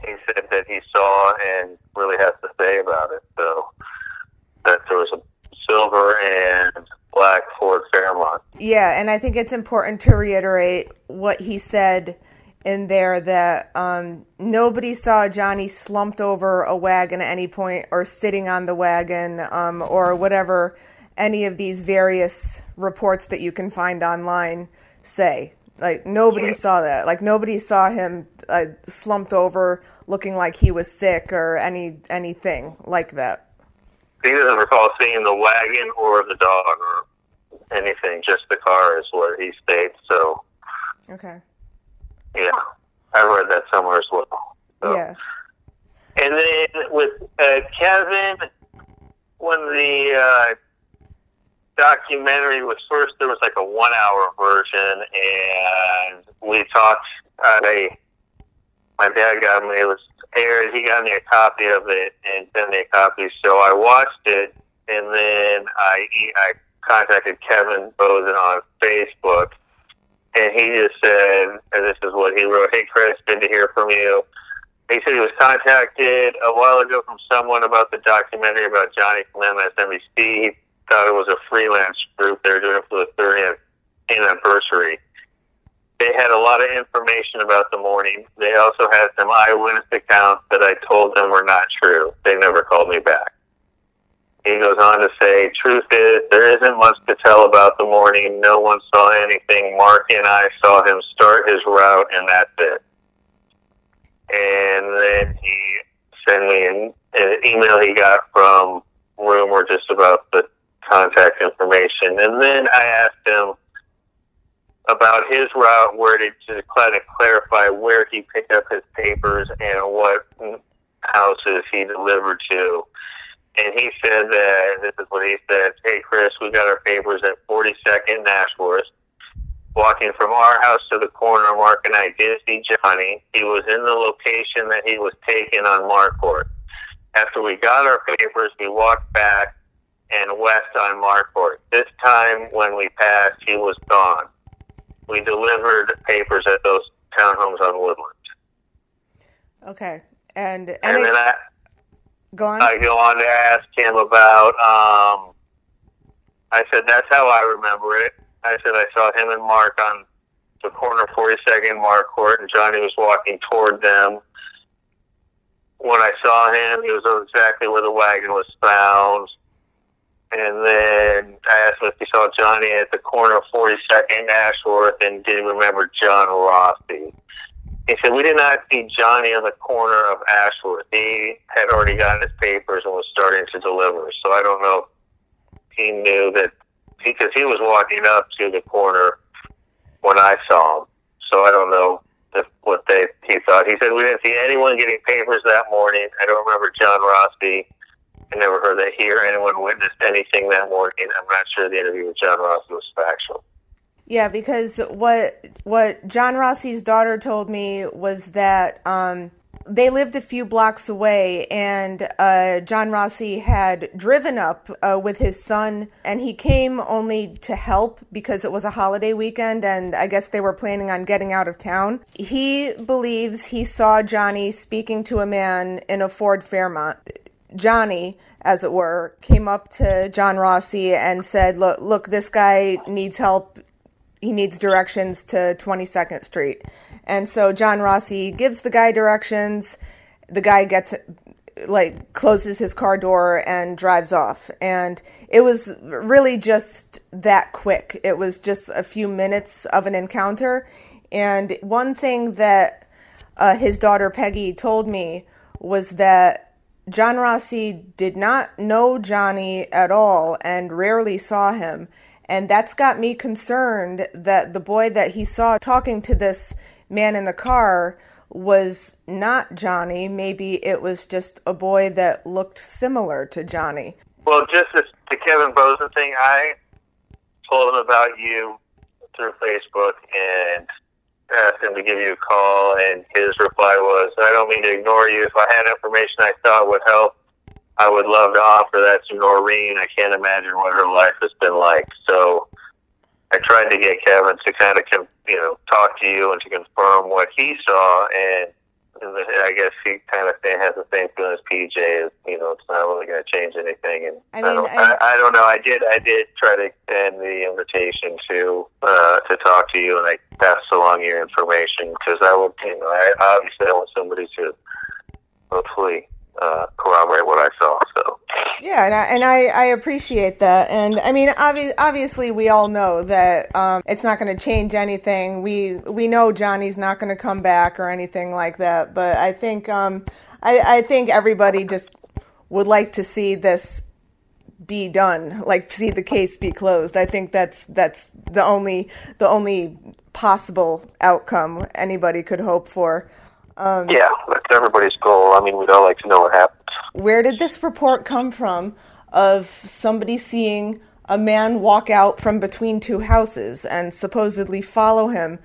he 0.06 0.16
said 0.26 0.48
that 0.50 0.66
he 0.68 0.80
saw 0.94 1.34
and 1.46 1.78
really 1.96 2.18
has 2.18 2.34
to 2.42 2.50
say 2.60 2.80
about 2.80 3.12
it. 3.12 3.24
So 3.38 3.68
that 4.66 4.80
there 4.90 4.98
was 4.98 5.10
a 5.14 5.22
silver 5.70 6.20
and 6.20 6.88
black 7.14 7.44
Ford 7.60 7.84
Fairmont. 7.92 8.42
Yeah, 8.60 9.00
and 9.00 9.10
I 9.10 9.20
think 9.20 9.36
it's 9.36 9.54
important 9.54 10.02
to 10.02 10.16
reiterate 10.16 10.92
what 11.08 11.40
he 11.40 11.60
said 11.60 12.18
in 12.66 12.88
there 12.88 13.20
that 13.22 13.72
um, 13.76 14.26
nobody 14.40 14.94
saw 14.94 15.28
Johnny 15.28 15.68
slumped 15.68 16.22
over 16.22 16.64
a 16.64 16.76
wagon 16.76 17.22
at 17.22 17.30
any 17.32 17.48
point 17.48 17.88
or 17.92 18.06
sitting 18.06 18.48
on 18.50 18.66
the 18.66 18.76
wagon 18.76 19.42
um, 19.52 19.82
or 19.82 20.16
whatever 20.16 20.78
any 21.18 21.46
of 21.46 21.58
these 21.58 21.82
various 21.82 22.62
reports 22.78 23.28
that 23.28 23.42
you 23.42 23.52
can 23.52 23.70
find 23.70 24.04
online 24.04 24.68
say. 25.02 25.54
Like 25.80 26.06
nobody 26.06 26.54
saw 26.54 26.82
that. 26.82 27.08
Like 27.08 27.22
nobody 27.22 27.58
saw 27.58 27.90
him 27.90 28.28
uh, 28.50 28.66
slumped 28.84 29.34
over, 29.34 29.84
looking 30.06 30.36
like 30.36 30.56
he 30.56 30.70
was 30.72 30.92
sick 30.92 31.34
or 31.34 31.58
any 31.58 31.98
anything 32.10 32.78
like 32.86 33.14
that. 33.14 33.48
he 34.24 34.32
doesn't 34.32 34.58
recall 34.58 34.90
seeing 35.00 35.24
the 35.24 35.34
wagon 35.36 35.90
or 35.98 36.24
the 36.24 36.36
dog 36.36 36.76
or 36.80 37.76
anything. 37.76 38.22
Just 38.24 38.44
the 38.50 38.58
car 38.58 39.00
is 39.00 39.06
what 39.12 39.40
he 39.40 39.52
stayed. 39.64 39.92
So, 40.08 40.44
Okay. 41.10 41.42
Yeah, 42.36 42.52
I 43.14 43.26
read 43.26 43.50
that 43.50 43.64
somewhere 43.74 44.00
as 44.00 44.06
well. 44.12 44.28
So. 44.82 44.94
Yeah. 44.94 45.14
And 46.22 46.34
then 46.34 46.68
with 46.92 47.12
uh, 47.40 47.62
Kevin, 47.80 48.38
when 49.38 49.60
the 49.74 50.14
uh, 50.16 50.56
documentary 51.78 52.64
was 52.64 52.78
first, 52.90 53.14
there 53.20 53.30
was 53.30 53.40
like 53.42 53.54
a 53.58 53.64
one-hour 53.64 54.32
version, 54.38 55.04
and 55.14 56.24
we 56.42 56.64
talked. 56.74 57.06
At 57.44 57.66
a, 57.66 57.98
my 59.00 59.10
dad 59.10 59.42
got 59.42 59.64
me. 59.64 59.80
It 59.80 59.88
was 59.88 60.00
aired. 60.36 60.74
He 60.76 60.84
got 60.84 61.04
me 61.04 61.12
a 61.14 61.22
copy 61.22 61.66
of 61.66 61.84
it 61.88 62.14
and 62.24 62.46
sent 62.56 62.70
me 62.70 62.80
a 62.80 62.86
copy. 62.86 63.30
So 63.44 63.58
I 63.58 63.74
watched 63.74 64.28
it, 64.28 64.54
and 64.88 65.08
then 65.08 65.66
I 65.78 66.06
I 66.36 66.54
contacted 66.82 67.38
Kevin 67.42 67.92
Bozen 67.98 68.36
on 68.36 68.62
Facebook, 68.82 69.52
and 70.36 70.54
he 70.54 70.70
just 70.70 70.96
said, 71.04 71.60
and 71.74 71.86
this 71.86 71.98
is 72.04 72.14
what 72.14 72.38
he 72.38 72.46
wrote: 72.46 72.70
"Hey 72.72 72.86
Chris, 72.92 73.18
good 73.26 73.42
to 73.42 73.48
hear 73.48 73.70
from 73.74 73.90
you." 73.90 74.24
He 74.90 75.00
said 75.06 75.14
he 75.14 75.20
was 75.20 75.32
contacted 75.40 76.36
a 76.46 76.54
while 76.54 76.80
ago 76.80 77.02
from 77.06 77.18
someone 77.32 77.64
about 77.64 77.92
the 77.92 77.98
documentary 78.00 78.66
about 78.66 78.94
Johnny 78.94 79.24
from 79.32 79.42
MSNBC. 79.42 80.02
He 80.16 80.52
thought 80.90 81.08
it 81.08 81.14
was 81.14 81.30
a 81.30 81.38
freelance 81.50 82.06
group. 82.18 82.44
They 82.44 82.52
were 82.52 82.60
doing 82.60 82.78
it 82.78 82.86
for 82.90 83.00
the 83.00 83.10
30th 83.18 83.56
anniversary. 84.10 85.00
They 86.00 86.12
had 86.14 86.32
a 86.32 86.38
lot 86.38 86.62
of 86.62 86.76
information 86.76 87.40
about 87.42 87.72
the 87.72 87.78
morning. 87.78 88.26
They 88.38 88.56
also 88.56 88.90
had 88.92 89.10
some 89.18 89.30
eyewitness 89.30 89.86
accounts 89.92 90.44
that 90.52 90.62
I 90.62 90.76
told 90.86 91.16
them 91.16 91.30
were 91.30 91.44
not 91.44 91.68
true. 91.70 92.12
They 92.26 92.36
never 92.36 92.64
called 92.64 92.90
me 92.90 93.00
back. 93.00 93.32
He 94.46 94.58
goes 94.58 94.78
on 94.82 95.00
to 95.02 95.10
say, 95.22 95.52
truth 95.56 95.86
is, 95.92 96.22
there 96.32 96.50
isn't 96.58 96.78
much 96.78 96.98
to 97.08 97.16
tell 97.24 97.46
about 97.46 97.78
the 97.78 97.84
morning. 97.84 98.42
No 98.42 98.60
one 98.60 98.80
saw 98.94 99.10
anything. 99.22 99.78
Mark 99.78 100.06
and 100.12 100.26
I 100.26 100.50
saw 100.64 100.84
him 100.84 101.02
start 101.14 101.48
his 101.48 101.60
route, 101.68 102.08
and 102.14 102.28
that's 102.28 102.52
it 102.58 102.84
and 104.34 104.86
then 105.02 105.36
he 105.42 105.80
sent 106.28 106.44
me 106.44 106.66
an, 106.66 106.94
an 107.18 107.36
email 107.46 107.82
he 107.82 107.94
got 107.94 108.22
from 108.32 108.82
Rumor 109.18 109.66
just 109.68 109.90
about 109.90 110.32
the 110.32 110.48
contact 110.90 111.42
information, 111.42 112.20
and 112.20 112.42
then 112.42 112.68
I 112.74 112.84
asked 112.84 113.28
him 113.28 113.54
about 114.90 115.24
his 115.32 115.48
route, 115.56 115.98
where 115.98 116.18
to, 116.18 116.30
to 116.48 116.64
kind 116.76 116.96
of 116.96 117.02
clarify 117.18 117.70
where 117.70 118.08
he 118.12 118.26
picked 118.34 118.52
up 118.52 118.64
his 118.72 118.82
papers 118.96 119.48
and 119.60 119.80
what 119.84 120.28
houses 121.02 121.64
he 121.72 121.84
delivered 121.84 122.42
to. 122.50 122.84
And 123.58 123.74
he 123.78 123.92
said 124.04 124.28
that 124.32 124.76
uh, 124.78 124.82
this 124.82 124.94
is 125.00 125.06
what 125.10 125.28
he 125.28 125.36
said. 125.50 125.74
Hey, 125.84 126.02
Chris, 126.02 126.32
we 126.42 126.52
got 126.52 126.68
our 126.68 126.80
papers 126.82 127.22
at 127.24 127.36
42nd 127.48 128.26
Nashworth 128.26 128.84
walking 129.76 130.12
from 130.18 130.32
our 130.32 130.62
house 130.62 130.82
to 130.92 130.98
the 131.00 131.08
corner, 131.08 131.56
Mark 131.56 131.86
and 131.86 131.96
I 131.96 132.10
did 132.18 132.40
see 132.48 132.62
Johnny. 132.62 133.24
He 133.34 133.44
was 133.44 133.64
in 133.68 133.84
the 133.84 133.92
location 133.92 134.70
that 134.70 134.84
he 134.86 134.98
was 134.98 135.14
taken 135.28 135.66
on 135.66 135.88
Marcourt. 135.90 136.50
After 137.16 137.42
we 137.42 137.56
got 137.58 137.86
our 137.86 138.02
papers, 138.18 138.52
we 138.60 138.68
walked 138.68 139.12
back 139.14 139.56
and 140.12 140.32
west 140.40 140.76
on 140.80 141.02
Marcourt. 141.02 141.62
This 141.72 141.88
time, 142.06 142.48
when 142.52 142.76
we 142.78 142.90
passed, 142.98 143.42
he 143.46 143.56
was 143.56 143.78
gone. 143.90 144.26
We 145.08 145.22
delivered 145.22 145.94
papers 146.08 146.46
at 146.48 146.64
those 146.64 146.82
townhomes 147.18 147.60
on 147.62 147.80
Woodland. 147.80 148.16
Okay. 149.68 150.02
And 150.36 150.70
and, 150.70 150.80
And 150.84 150.98
it- 150.98 151.04
then 151.04 151.16
I, 151.16 151.34
go 152.36 152.48
on. 152.48 152.62
I 152.62 152.78
go 152.78 152.98
on 152.98 153.18
to 153.18 153.26
ask 153.26 153.66
him 153.78 153.96
about. 153.96 154.54
Um, 154.60 155.34
I 156.52 156.64
said 156.72 156.84
that's 156.88 157.08
how 157.10 157.30
I 157.30 157.42
remember 157.42 157.96
it. 157.98 158.14
I 158.44 158.58
said 158.64 158.74
I 158.74 158.86
saw 158.94 159.12
him 159.18 159.30
and 159.32 159.42
Mark 159.42 159.80
on 159.80 160.06
the 160.64 160.70
corner 160.70 161.04
of 161.04 161.10
42nd 161.10 161.82
Marcourt, 161.82 162.40
and 162.40 162.50
Johnny 162.54 162.80
was 162.80 162.94
walking 162.98 163.40
toward 163.50 163.82
them. 163.82 164.20
When 165.78 166.00
I 166.00 166.12
saw 166.24 166.52
him, 166.52 166.84
he 166.84 166.92
was 166.92 167.04
exactly 167.28 167.68
where 167.68 167.82
the 167.82 167.92
wagon 167.92 168.30
was 168.30 168.46
found. 168.62 169.28
And 170.34 170.66
then 170.66 171.38
I 171.50 171.70
asked 171.70 171.82
him 171.82 171.90
if 171.90 171.96
he 172.00 172.06
saw 172.12 172.30
Johnny 172.38 172.72
at 172.72 172.92
the 172.92 173.00
corner 173.00 173.38
of 173.38 173.44
42nd 173.54 174.30
Ashworth 174.30 174.96
and 175.02 175.24
did 175.26 175.40
he 175.40 175.44
remember 175.44 175.92
John 176.00 176.28
Rossi. 176.28 177.14
He 177.88 177.98
said, 178.04 178.14
we 178.14 178.24
did 178.24 178.38
not 178.38 178.60
see 178.72 178.88
Johnny 178.96 179.34
on 179.34 179.44
the 179.44 179.52
corner 179.60 180.12
of 180.12 180.20
Ashworth. 180.30 180.86
He 180.92 181.36
had 181.48 181.70
already 181.70 181.98
gotten 181.98 182.22
his 182.22 182.32
papers 182.42 182.84
and 182.86 182.94
was 182.94 183.06
starting 183.12 183.46
to 183.52 183.60
deliver. 183.60 184.12
So 184.24 184.32
I 184.32 184.42
don't 184.42 184.62
know 184.62 184.86
if 185.70 185.78
he 185.78 185.92
knew 185.92 186.32
that, 186.36 186.52
because 187.04 187.30
he 187.34 187.44
was 187.44 187.58
walking 187.60 188.06
up 188.08 188.28
to 188.40 188.52
the 188.52 188.62
corner 188.62 189.18
when 190.02 190.20
I 190.20 190.38
saw 190.50 190.82
him. 190.82 190.86
So 191.32 191.44
I 191.46 191.52
don't 191.52 191.72
know 191.72 192.02
if 192.36 192.46
what 192.62 192.84
they 192.88 193.08
he 193.28 193.40
thought. 193.46 193.68
He 193.68 193.76
said, 193.82 193.92
we 193.92 194.04
didn't 194.04 194.22
see 194.24 194.38
anyone 194.44 194.78
getting 194.78 194.98
papers 195.06 195.42
that 195.46 195.66
morning. 195.72 196.08
I 196.22 196.26
don't 196.26 196.46
remember 196.46 196.72
John 196.80 197.02
Rossi. 197.02 197.68
I 198.34 198.38
never 198.38 198.62
heard 198.62 198.80
that 198.80 198.94
here 198.98 199.20
anyone 199.26 199.62
witnessed 199.62 200.00
anything 200.02 200.50
that 200.50 200.70
morning. 200.70 201.08
I'm 201.20 201.28
not 201.30 201.46
sure 201.54 201.70
the 201.70 201.80
interview 201.80 202.08
with 202.08 202.18
John 202.18 202.40
Rossi 202.40 202.72
was 202.74 202.90
factual. 202.96 203.44
Yeah, 204.06 204.28
because 204.28 204.78
what 204.90 205.48
what 205.64 206.08
John 206.08 206.36
Rossi's 206.36 206.82
daughter 206.82 207.18
told 207.18 207.50
me 207.50 207.86
was 207.88 208.28
that 208.28 208.86
um, 208.86 209.32
they 209.68 209.90
lived 209.90 210.16
a 210.16 210.22
few 210.22 210.46
blocks 210.46 210.90
away, 210.90 211.46
and 211.48 212.08
uh, 212.20 212.62
John 212.62 212.92
Rossi 212.92 213.40
had 213.40 213.90
driven 213.96 214.38
up 214.38 214.70
uh, 214.82 215.00
with 215.02 215.18
his 215.18 215.44
son, 215.44 215.88
and 216.04 216.20
he 216.20 216.34
came 216.34 216.80
only 216.82 217.38
to 217.42 217.56
help 217.56 218.00
because 218.12 218.44
it 218.44 218.52
was 218.52 218.66
a 218.66 218.72
holiday 218.72 219.14
weekend, 219.14 219.64
and 219.64 219.96
I 219.96 220.08
guess 220.08 220.30
they 220.30 220.42
were 220.42 220.54
planning 220.54 220.90
on 220.90 221.06
getting 221.06 221.34
out 221.34 221.48
of 221.48 221.58
town. 221.58 222.02
He 222.16 222.74
believes 222.74 223.46
he 223.46 223.64
saw 223.64 224.02
Johnny 224.02 224.52
speaking 224.52 225.04
to 225.06 225.20
a 225.20 225.26
man 225.26 225.80
in 225.88 226.02
a 226.02 226.10
Ford 226.10 226.44
Fairmont. 226.44 226.98
Johnny, 227.56 228.18
as 228.44 228.64
it 228.64 228.72
were, 228.72 229.16
came 229.22 229.48
up 229.48 229.70
to 229.70 230.10
John 230.10 230.38
Rossi 230.38 230.96
and 230.96 231.24
said, 231.24 231.58
"Look, 231.58 231.80
look, 231.82 232.08
this 232.10 232.30
guy 232.30 232.78
needs 232.88 233.18
help. 233.18 233.60
He 234.22 234.32
needs 234.32 234.58
directions 234.58 235.24
to 235.26 235.56
22nd 235.60 236.24
Street." 236.24 236.64
And 237.06 237.28
so 237.28 237.52
John 237.52 237.80
Rossi 237.80 238.32
gives 238.32 238.62
the 238.62 238.70
guy 238.70 238.92
directions. 238.92 239.78
The 240.30 240.42
guy 240.42 240.66
gets 240.66 240.94
like 241.68 242.14
closes 242.14 242.58
his 242.58 242.74
car 242.74 242.98
door 242.98 243.44
and 243.48 243.78
drives 243.78 244.12
off. 244.12 244.50
And 244.62 245.02
it 245.30 245.42
was 245.42 245.76
really 245.82 246.38
just 246.38 247.00
that 247.12 247.52
quick. 247.52 248.00
It 248.04 248.18
was 248.18 248.40
just 248.40 248.70
a 248.70 248.84
few 248.84 249.08
minutes 249.08 249.66
of 249.66 249.86
an 249.86 249.96
encounter. 249.96 250.68
And 251.12 251.58
one 251.62 251.94
thing 251.94 252.34
that 252.34 252.88
uh, 253.38 253.56
his 253.56 253.78
daughter 253.78 254.10
Peggy 254.10 254.54
told 254.54 254.88
me 254.88 255.26
was 255.60 255.92
that 255.92 256.54
John 256.90 257.18
Rossi 257.18 257.74
did 257.98 258.18
not 258.18 258.58
know 258.58 258.98
Johnny 258.98 259.72
at 259.72 259.92
all 259.92 260.38
and 260.44 260.72
rarely 260.72 261.18
saw 261.18 261.54
him. 261.54 261.88
And 262.32 262.48
that's 262.48 262.74
got 262.74 262.98
me 262.98 263.14
concerned 263.14 264.08
that 264.14 264.54
the 264.54 264.62
boy 264.62 264.90
that 264.92 265.12
he 265.12 265.26
saw 265.26 265.58
talking 265.58 266.02
to 266.04 266.16
this 266.16 266.54
man 266.90 267.18
in 267.18 267.26
the 267.26 267.34
car 267.34 268.00
was 268.30 268.96
not 269.06 269.54
Johnny. 269.54 270.08
Maybe 270.08 270.66
it 270.66 270.82
was 270.82 271.06
just 271.06 271.42
a 271.46 271.54
boy 271.54 271.90
that 271.90 272.26
looked 272.26 272.58
similar 272.58 273.26
to 273.26 273.44
Johnny. 273.44 273.98
Well, 274.26 274.46
just 274.46 274.68
as 274.76 274.84
the 275.10 275.18
Kevin 275.18 275.54
Bozen 275.54 275.90
thing, 275.94 276.14
I 276.18 276.54
told 277.50 277.74
him 277.74 277.82
about 277.82 278.18
you 278.18 278.58
through 279.14 279.34
Facebook 279.44 279.96
and 280.18 280.66
asked 281.36 281.62
him 281.62 281.76
to 281.76 281.84
give 281.84 282.00
you 282.00 282.14
a 282.14 282.16
call, 282.16 282.78
and 282.80 283.04
his 283.14 283.38
reply 283.40 283.76
was, 283.78 284.14
I 284.18 284.32
don't 284.32 284.48
mean 284.48 284.64
to 284.64 284.80
ignore 284.80 285.10
you. 285.10 285.26
If 285.26 285.34
I 285.36 285.54
had 285.54 285.68
information 285.68 286.16
I 286.20 286.32
thought 286.44 286.70
would 286.70 286.82
help, 286.88 287.18
I 287.82 287.90
would 287.90 288.06
love 288.06 288.36
to 288.36 288.40
offer 288.40 288.78
that 288.78 289.02
to 289.10 289.16
Noreen. 289.18 289.78
I 289.80 289.88
can't 289.98 290.14
imagine 290.14 290.54
what 290.56 290.72
her 290.74 290.86
life 290.86 291.18
has 291.20 291.32
been 291.42 291.58
like. 291.58 291.88
So 292.08 292.48
I 293.34 293.40
tried 293.42 293.70
to 293.70 293.78
get 293.78 294.06
Kevin 294.06 294.38
to 294.46 294.54
kind 294.54 294.78
of, 294.78 294.84
com- 294.86 295.08
you 295.28 295.36
know, 295.36 295.58
talk 295.68 296.00
to 296.02 296.08
you 296.08 296.32
and 296.32 296.40
to 296.42 296.50
confirm 296.50 297.10
what 297.10 297.30
he 297.36 297.58
saw, 297.66 298.06
and 298.16 298.52
I 299.02 299.52
guess 299.56 299.72
he 299.84 299.98
kind 300.12 300.30
of 300.30 300.36
has 300.44 300.76
the 300.76 300.86
same 300.94 301.08
feeling 301.18 301.34
as 301.34 301.40
PJ. 301.52 302.06
Is 302.06 302.12
you 302.28 302.38
know, 302.38 302.52
it's 302.52 302.62
not 302.70 302.86
really 302.86 303.08
going 303.08 303.24
to 303.24 303.32
change 303.32 303.56
anything. 303.58 304.06
And 304.06 304.18
I 304.32 304.40
I, 304.40 304.42
mean, 304.44 304.56
don't, 304.62 304.70
I- 304.70 304.94
I, 305.02 305.14
I 305.14 305.18
don't 305.18 305.34
know. 305.34 305.44
I 305.44 305.58
did, 305.58 305.82
I 305.90 305.98
did 305.98 306.28
try 306.38 306.56
to 306.56 306.64
extend 306.66 307.20
the 307.20 307.50
invitation 307.50 308.16
to 308.30 308.68
uh, 308.84 309.22
to 309.22 309.38
talk 309.38 309.74
to 309.74 309.80
you, 309.80 309.98
and 309.98 310.06
I 310.06 310.20
passed 310.38 310.68
along 310.72 311.04
your 311.04 311.20
information 311.20 311.94
because 311.98 312.20
I 312.22 312.36
would, 312.36 312.54
you 312.64 312.78
know, 312.80 312.86
I 312.86 313.14
obviously 313.20 313.66
I 313.66 313.72
want 313.72 313.90
somebody 313.98 314.28
to 314.38 314.54
hopefully 315.52 316.08
uh, 316.42 316.66
corroborate 316.78 317.26
what 317.26 317.40
I 317.40 317.50
saw. 317.60 317.80
So 317.96 318.20
Yeah, 318.62 318.86
and 318.86 318.94
I, 318.94 319.04
and 319.06 319.24
I, 319.24 319.46
I 319.48 319.66
appreciate 319.66 320.40
that. 320.40 320.70
And 320.70 321.00
I 321.00 321.12
mean, 321.12 321.30
obvi- 321.30 321.74
obviously, 321.78 322.32
we 322.32 322.50
all 322.50 322.68
know 322.68 323.04
that 323.04 323.54
um, 323.56 323.82
it's 323.88 324.04
not 324.04 324.20
going 324.20 324.36
to 324.36 324.44
change 324.44 324.74
anything. 324.74 325.42
We 325.42 325.76
we 325.76 326.08
know 326.08 326.32
Johnny's 326.32 326.78
not 326.78 327.00
going 327.00 327.16
to 327.16 327.22
come 327.22 327.42
back 327.42 327.80
or 327.80 327.90
anything 327.90 328.34
like 328.34 328.58
that. 328.58 328.94
But 328.94 329.18
I 329.18 329.34
think 329.34 329.70
um, 329.70 330.06
I, 330.44 330.78
I 330.78 330.82
think 330.82 331.10
everybody 331.10 331.64
just 331.64 331.96
would 332.50 332.68
like 332.68 332.92
to 332.94 333.04
see 333.04 333.36
this 333.36 333.84
be 334.66 334.88
done, 334.88 335.42
like 335.42 335.72
see 335.72 335.90
the 335.90 336.04
case 336.04 336.38
be 336.38 336.52
closed. 336.52 336.96
I 336.96 337.06
think 337.06 337.32
that's 337.32 337.66
that's 337.66 338.12
the 338.32 338.44
only 338.44 338.90
the 339.18 339.28
only 339.28 339.78
possible 340.14 340.86
outcome 341.02 341.68
anybody 341.76 342.24
could 342.24 342.40
hope 342.40 342.68
for. 342.68 343.10
Um, 343.58 343.90
yeah, 343.90 344.10
that's 344.28 344.46
everybody's 344.52 344.96
goal. 344.98 345.34
I 345.34 345.42
mean, 345.42 345.58
we'd 345.58 345.70
all 345.70 345.84
like 345.84 346.00
to 346.00 346.08
know 346.08 346.22
what 346.22 346.34
happens. 346.34 346.62
Where 346.94 347.22
did 347.22 347.40
this 347.40 347.62
report 347.64 348.06
come 348.06 348.32
from 348.32 348.76
of 349.14 349.50
somebody 349.66 350.18
seeing 350.18 350.80
a 351.06 351.18
man 351.18 351.62
walk 351.62 351.90
out 351.90 352.20
from 352.20 352.40
between 352.40 352.80
two 352.80 353.00
houses 353.00 353.66
and 353.66 353.94
supposedly 353.94 354.62
follow 354.62 355.10
him 355.10 355.40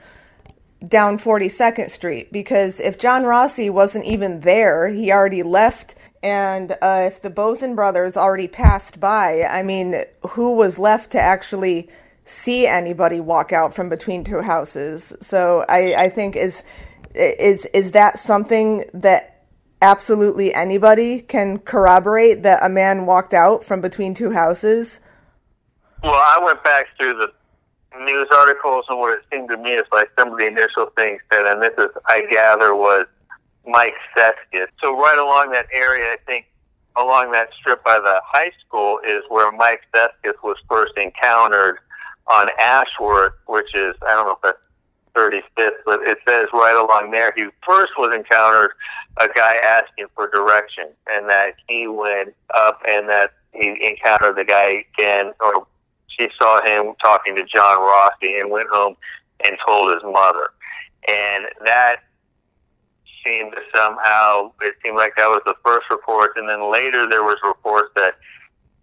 down 0.86 1.18
42nd 1.18 1.90
Street? 1.90 2.32
Because 2.32 2.80
if 2.80 2.98
John 2.98 3.24
Rossi 3.24 3.70
wasn't 3.70 4.06
even 4.06 4.40
there, 4.40 4.88
he 4.88 5.10
already 5.10 5.42
left. 5.42 5.94
And 6.22 6.72
uh, 6.82 7.04
if 7.06 7.22
the 7.22 7.30
Boesen 7.30 7.76
brothers 7.76 8.16
already 8.16 8.48
passed 8.48 8.98
by, 9.00 9.44
I 9.44 9.62
mean, 9.62 9.96
who 10.30 10.56
was 10.56 10.78
left 10.78 11.12
to 11.12 11.20
actually 11.20 11.88
see 12.24 12.66
anybody 12.66 13.20
walk 13.20 13.52
out 13.52 13.74
from 13.74 13.88
between 13.88 14.24
two 14.24 14.40
houses? 14.40 15.12
So 15.20 15.64
I, 15.68 15.94
I 15.94 16.08
think 16.08 16.34
is 16.34 16.64
is 17.16 17.64
is 17.66 17.92
that 17.92 18.18
something 18.18 18.84
that 18.94 19.44
absolutely 19.82 20.54
anybody 20.54 21.20
can 21.20 21.58
corroborate 21.58 22.42
that 22.42 22.58
a 22.62 22.68
man 22.68 23.06
walked 23.06 23.34
out 23.34 23.64
from 23.64 23.80
between 23.80 24.14
two 24.14 24.30
houses? 24.30 25.00
Well, 26.02 26.14
I 26.14 26.38
went 26.42 26.62
back 26.62 26.86
through 26.96 27.14
the 27.14 27.32
news 28.04 28.28
articles 28.32 28.84
and 28.88 28.98
what 28.98 29.18
it 29.18 29.24
seemed 29.32 29.48
to 29.48 29.56
me 29.56 29.70
is 29.70 29.86
like 29.92 30.10
some 30.18 30.32
of 30.32 30.38
the 30.38 30.46
initial 30.46 30.86
things 30.96 31.20
that, 31.30 31.46
and 31.46 31.62
this 31.62 31.72
is, 31.78 31.86
I 32.06 32.26
gather, 32.30 32.74
was 32.74 33.06
Mike 33.66 33.94
Seskis. 34.16 34.66
So 34.82 34.96
right 34.96 35.18
along 35.18 35.52
that 35.52 35.66
area, 35.72 36.12
I 36.12 36.16
think 36.26 36.46
along 36.96 37.32
that 37.32 37.48
strip 37.58 37.82
by 37.84 37.98
the 37.98 38.20
high 38.24 38.50
school 38.66 39.00
is 39.06 39.22
where 39.28 39.50
Mike 39.52 39.80
Seskis 39.94 40.34
was 40.42 40.56
first 40.68 40.92
encountered 40.96 41.78
on 42.26 42.48
Ashworth, 42.58 43.34
which 43.46 43.74
is, 43.74 43.94
I 44.06 44.14
don't 44.14 44.26
know 44.26 44.32
if 44.32 44.42
that's 44.42 44.58
35th, 45.16 45.70
but 45.84 46.00
it 46.02 46.18
says 46.28 46.46
right 46.52 46.76
along 46.76 47.10
there, 47.10 47.32
he 47.36 47.46
first 47.66 47.92
was 47.98 48.14
encountered 48.14 48.72
a 49.16 49.28
guy 49.34 49.56
asking 49.56 50.06
for 50.14 50.28
direction, 50.28 50.88
and 51.10 51.28
that 51.28 51.54
he 51.68 51.86
went 51.86 52.34
up 52.54 52.80
and 52.86 53.08
that 53.08 53.32
he 53.52 53.76
encountered 53.82 54.36
the 54.36 54.44
guy 54.44 54.84
again, 54.94 55.32
or 55.40 55.66
she 56.08 56.28
saw 56.38 56.64
him 56.64 56.94
talking 57.02 57.34
to 57.36 57.44
John 57.44 57.80
Rossi 57.80 58.38
and 58.38 58.50
went 58.50 58.68
home 58.70 58.96
and 59.44 59.56
told 59.66 59.92
his 59.92 60.02
mother. 60.02 60.50
And 61.08 61.46
that 61.64 61.96
seemed 63.24 63.52
to 63.52 63.60
somehow, 63.74 64.52
it 64.60 64.74
seemed 64.84 64.96
like 64.96 65.14
that 65.16 65.28
was 65.28 65.42
the 65.46 65.54
first 65.64 65.86
report, 65.90 66.32
and 66.36 66.48
then 66.48 66.70
later 66.70 67.08
there 67.08 67.22
was 67.22 67.36
reports 67.44 67.90
that 67.96 68.14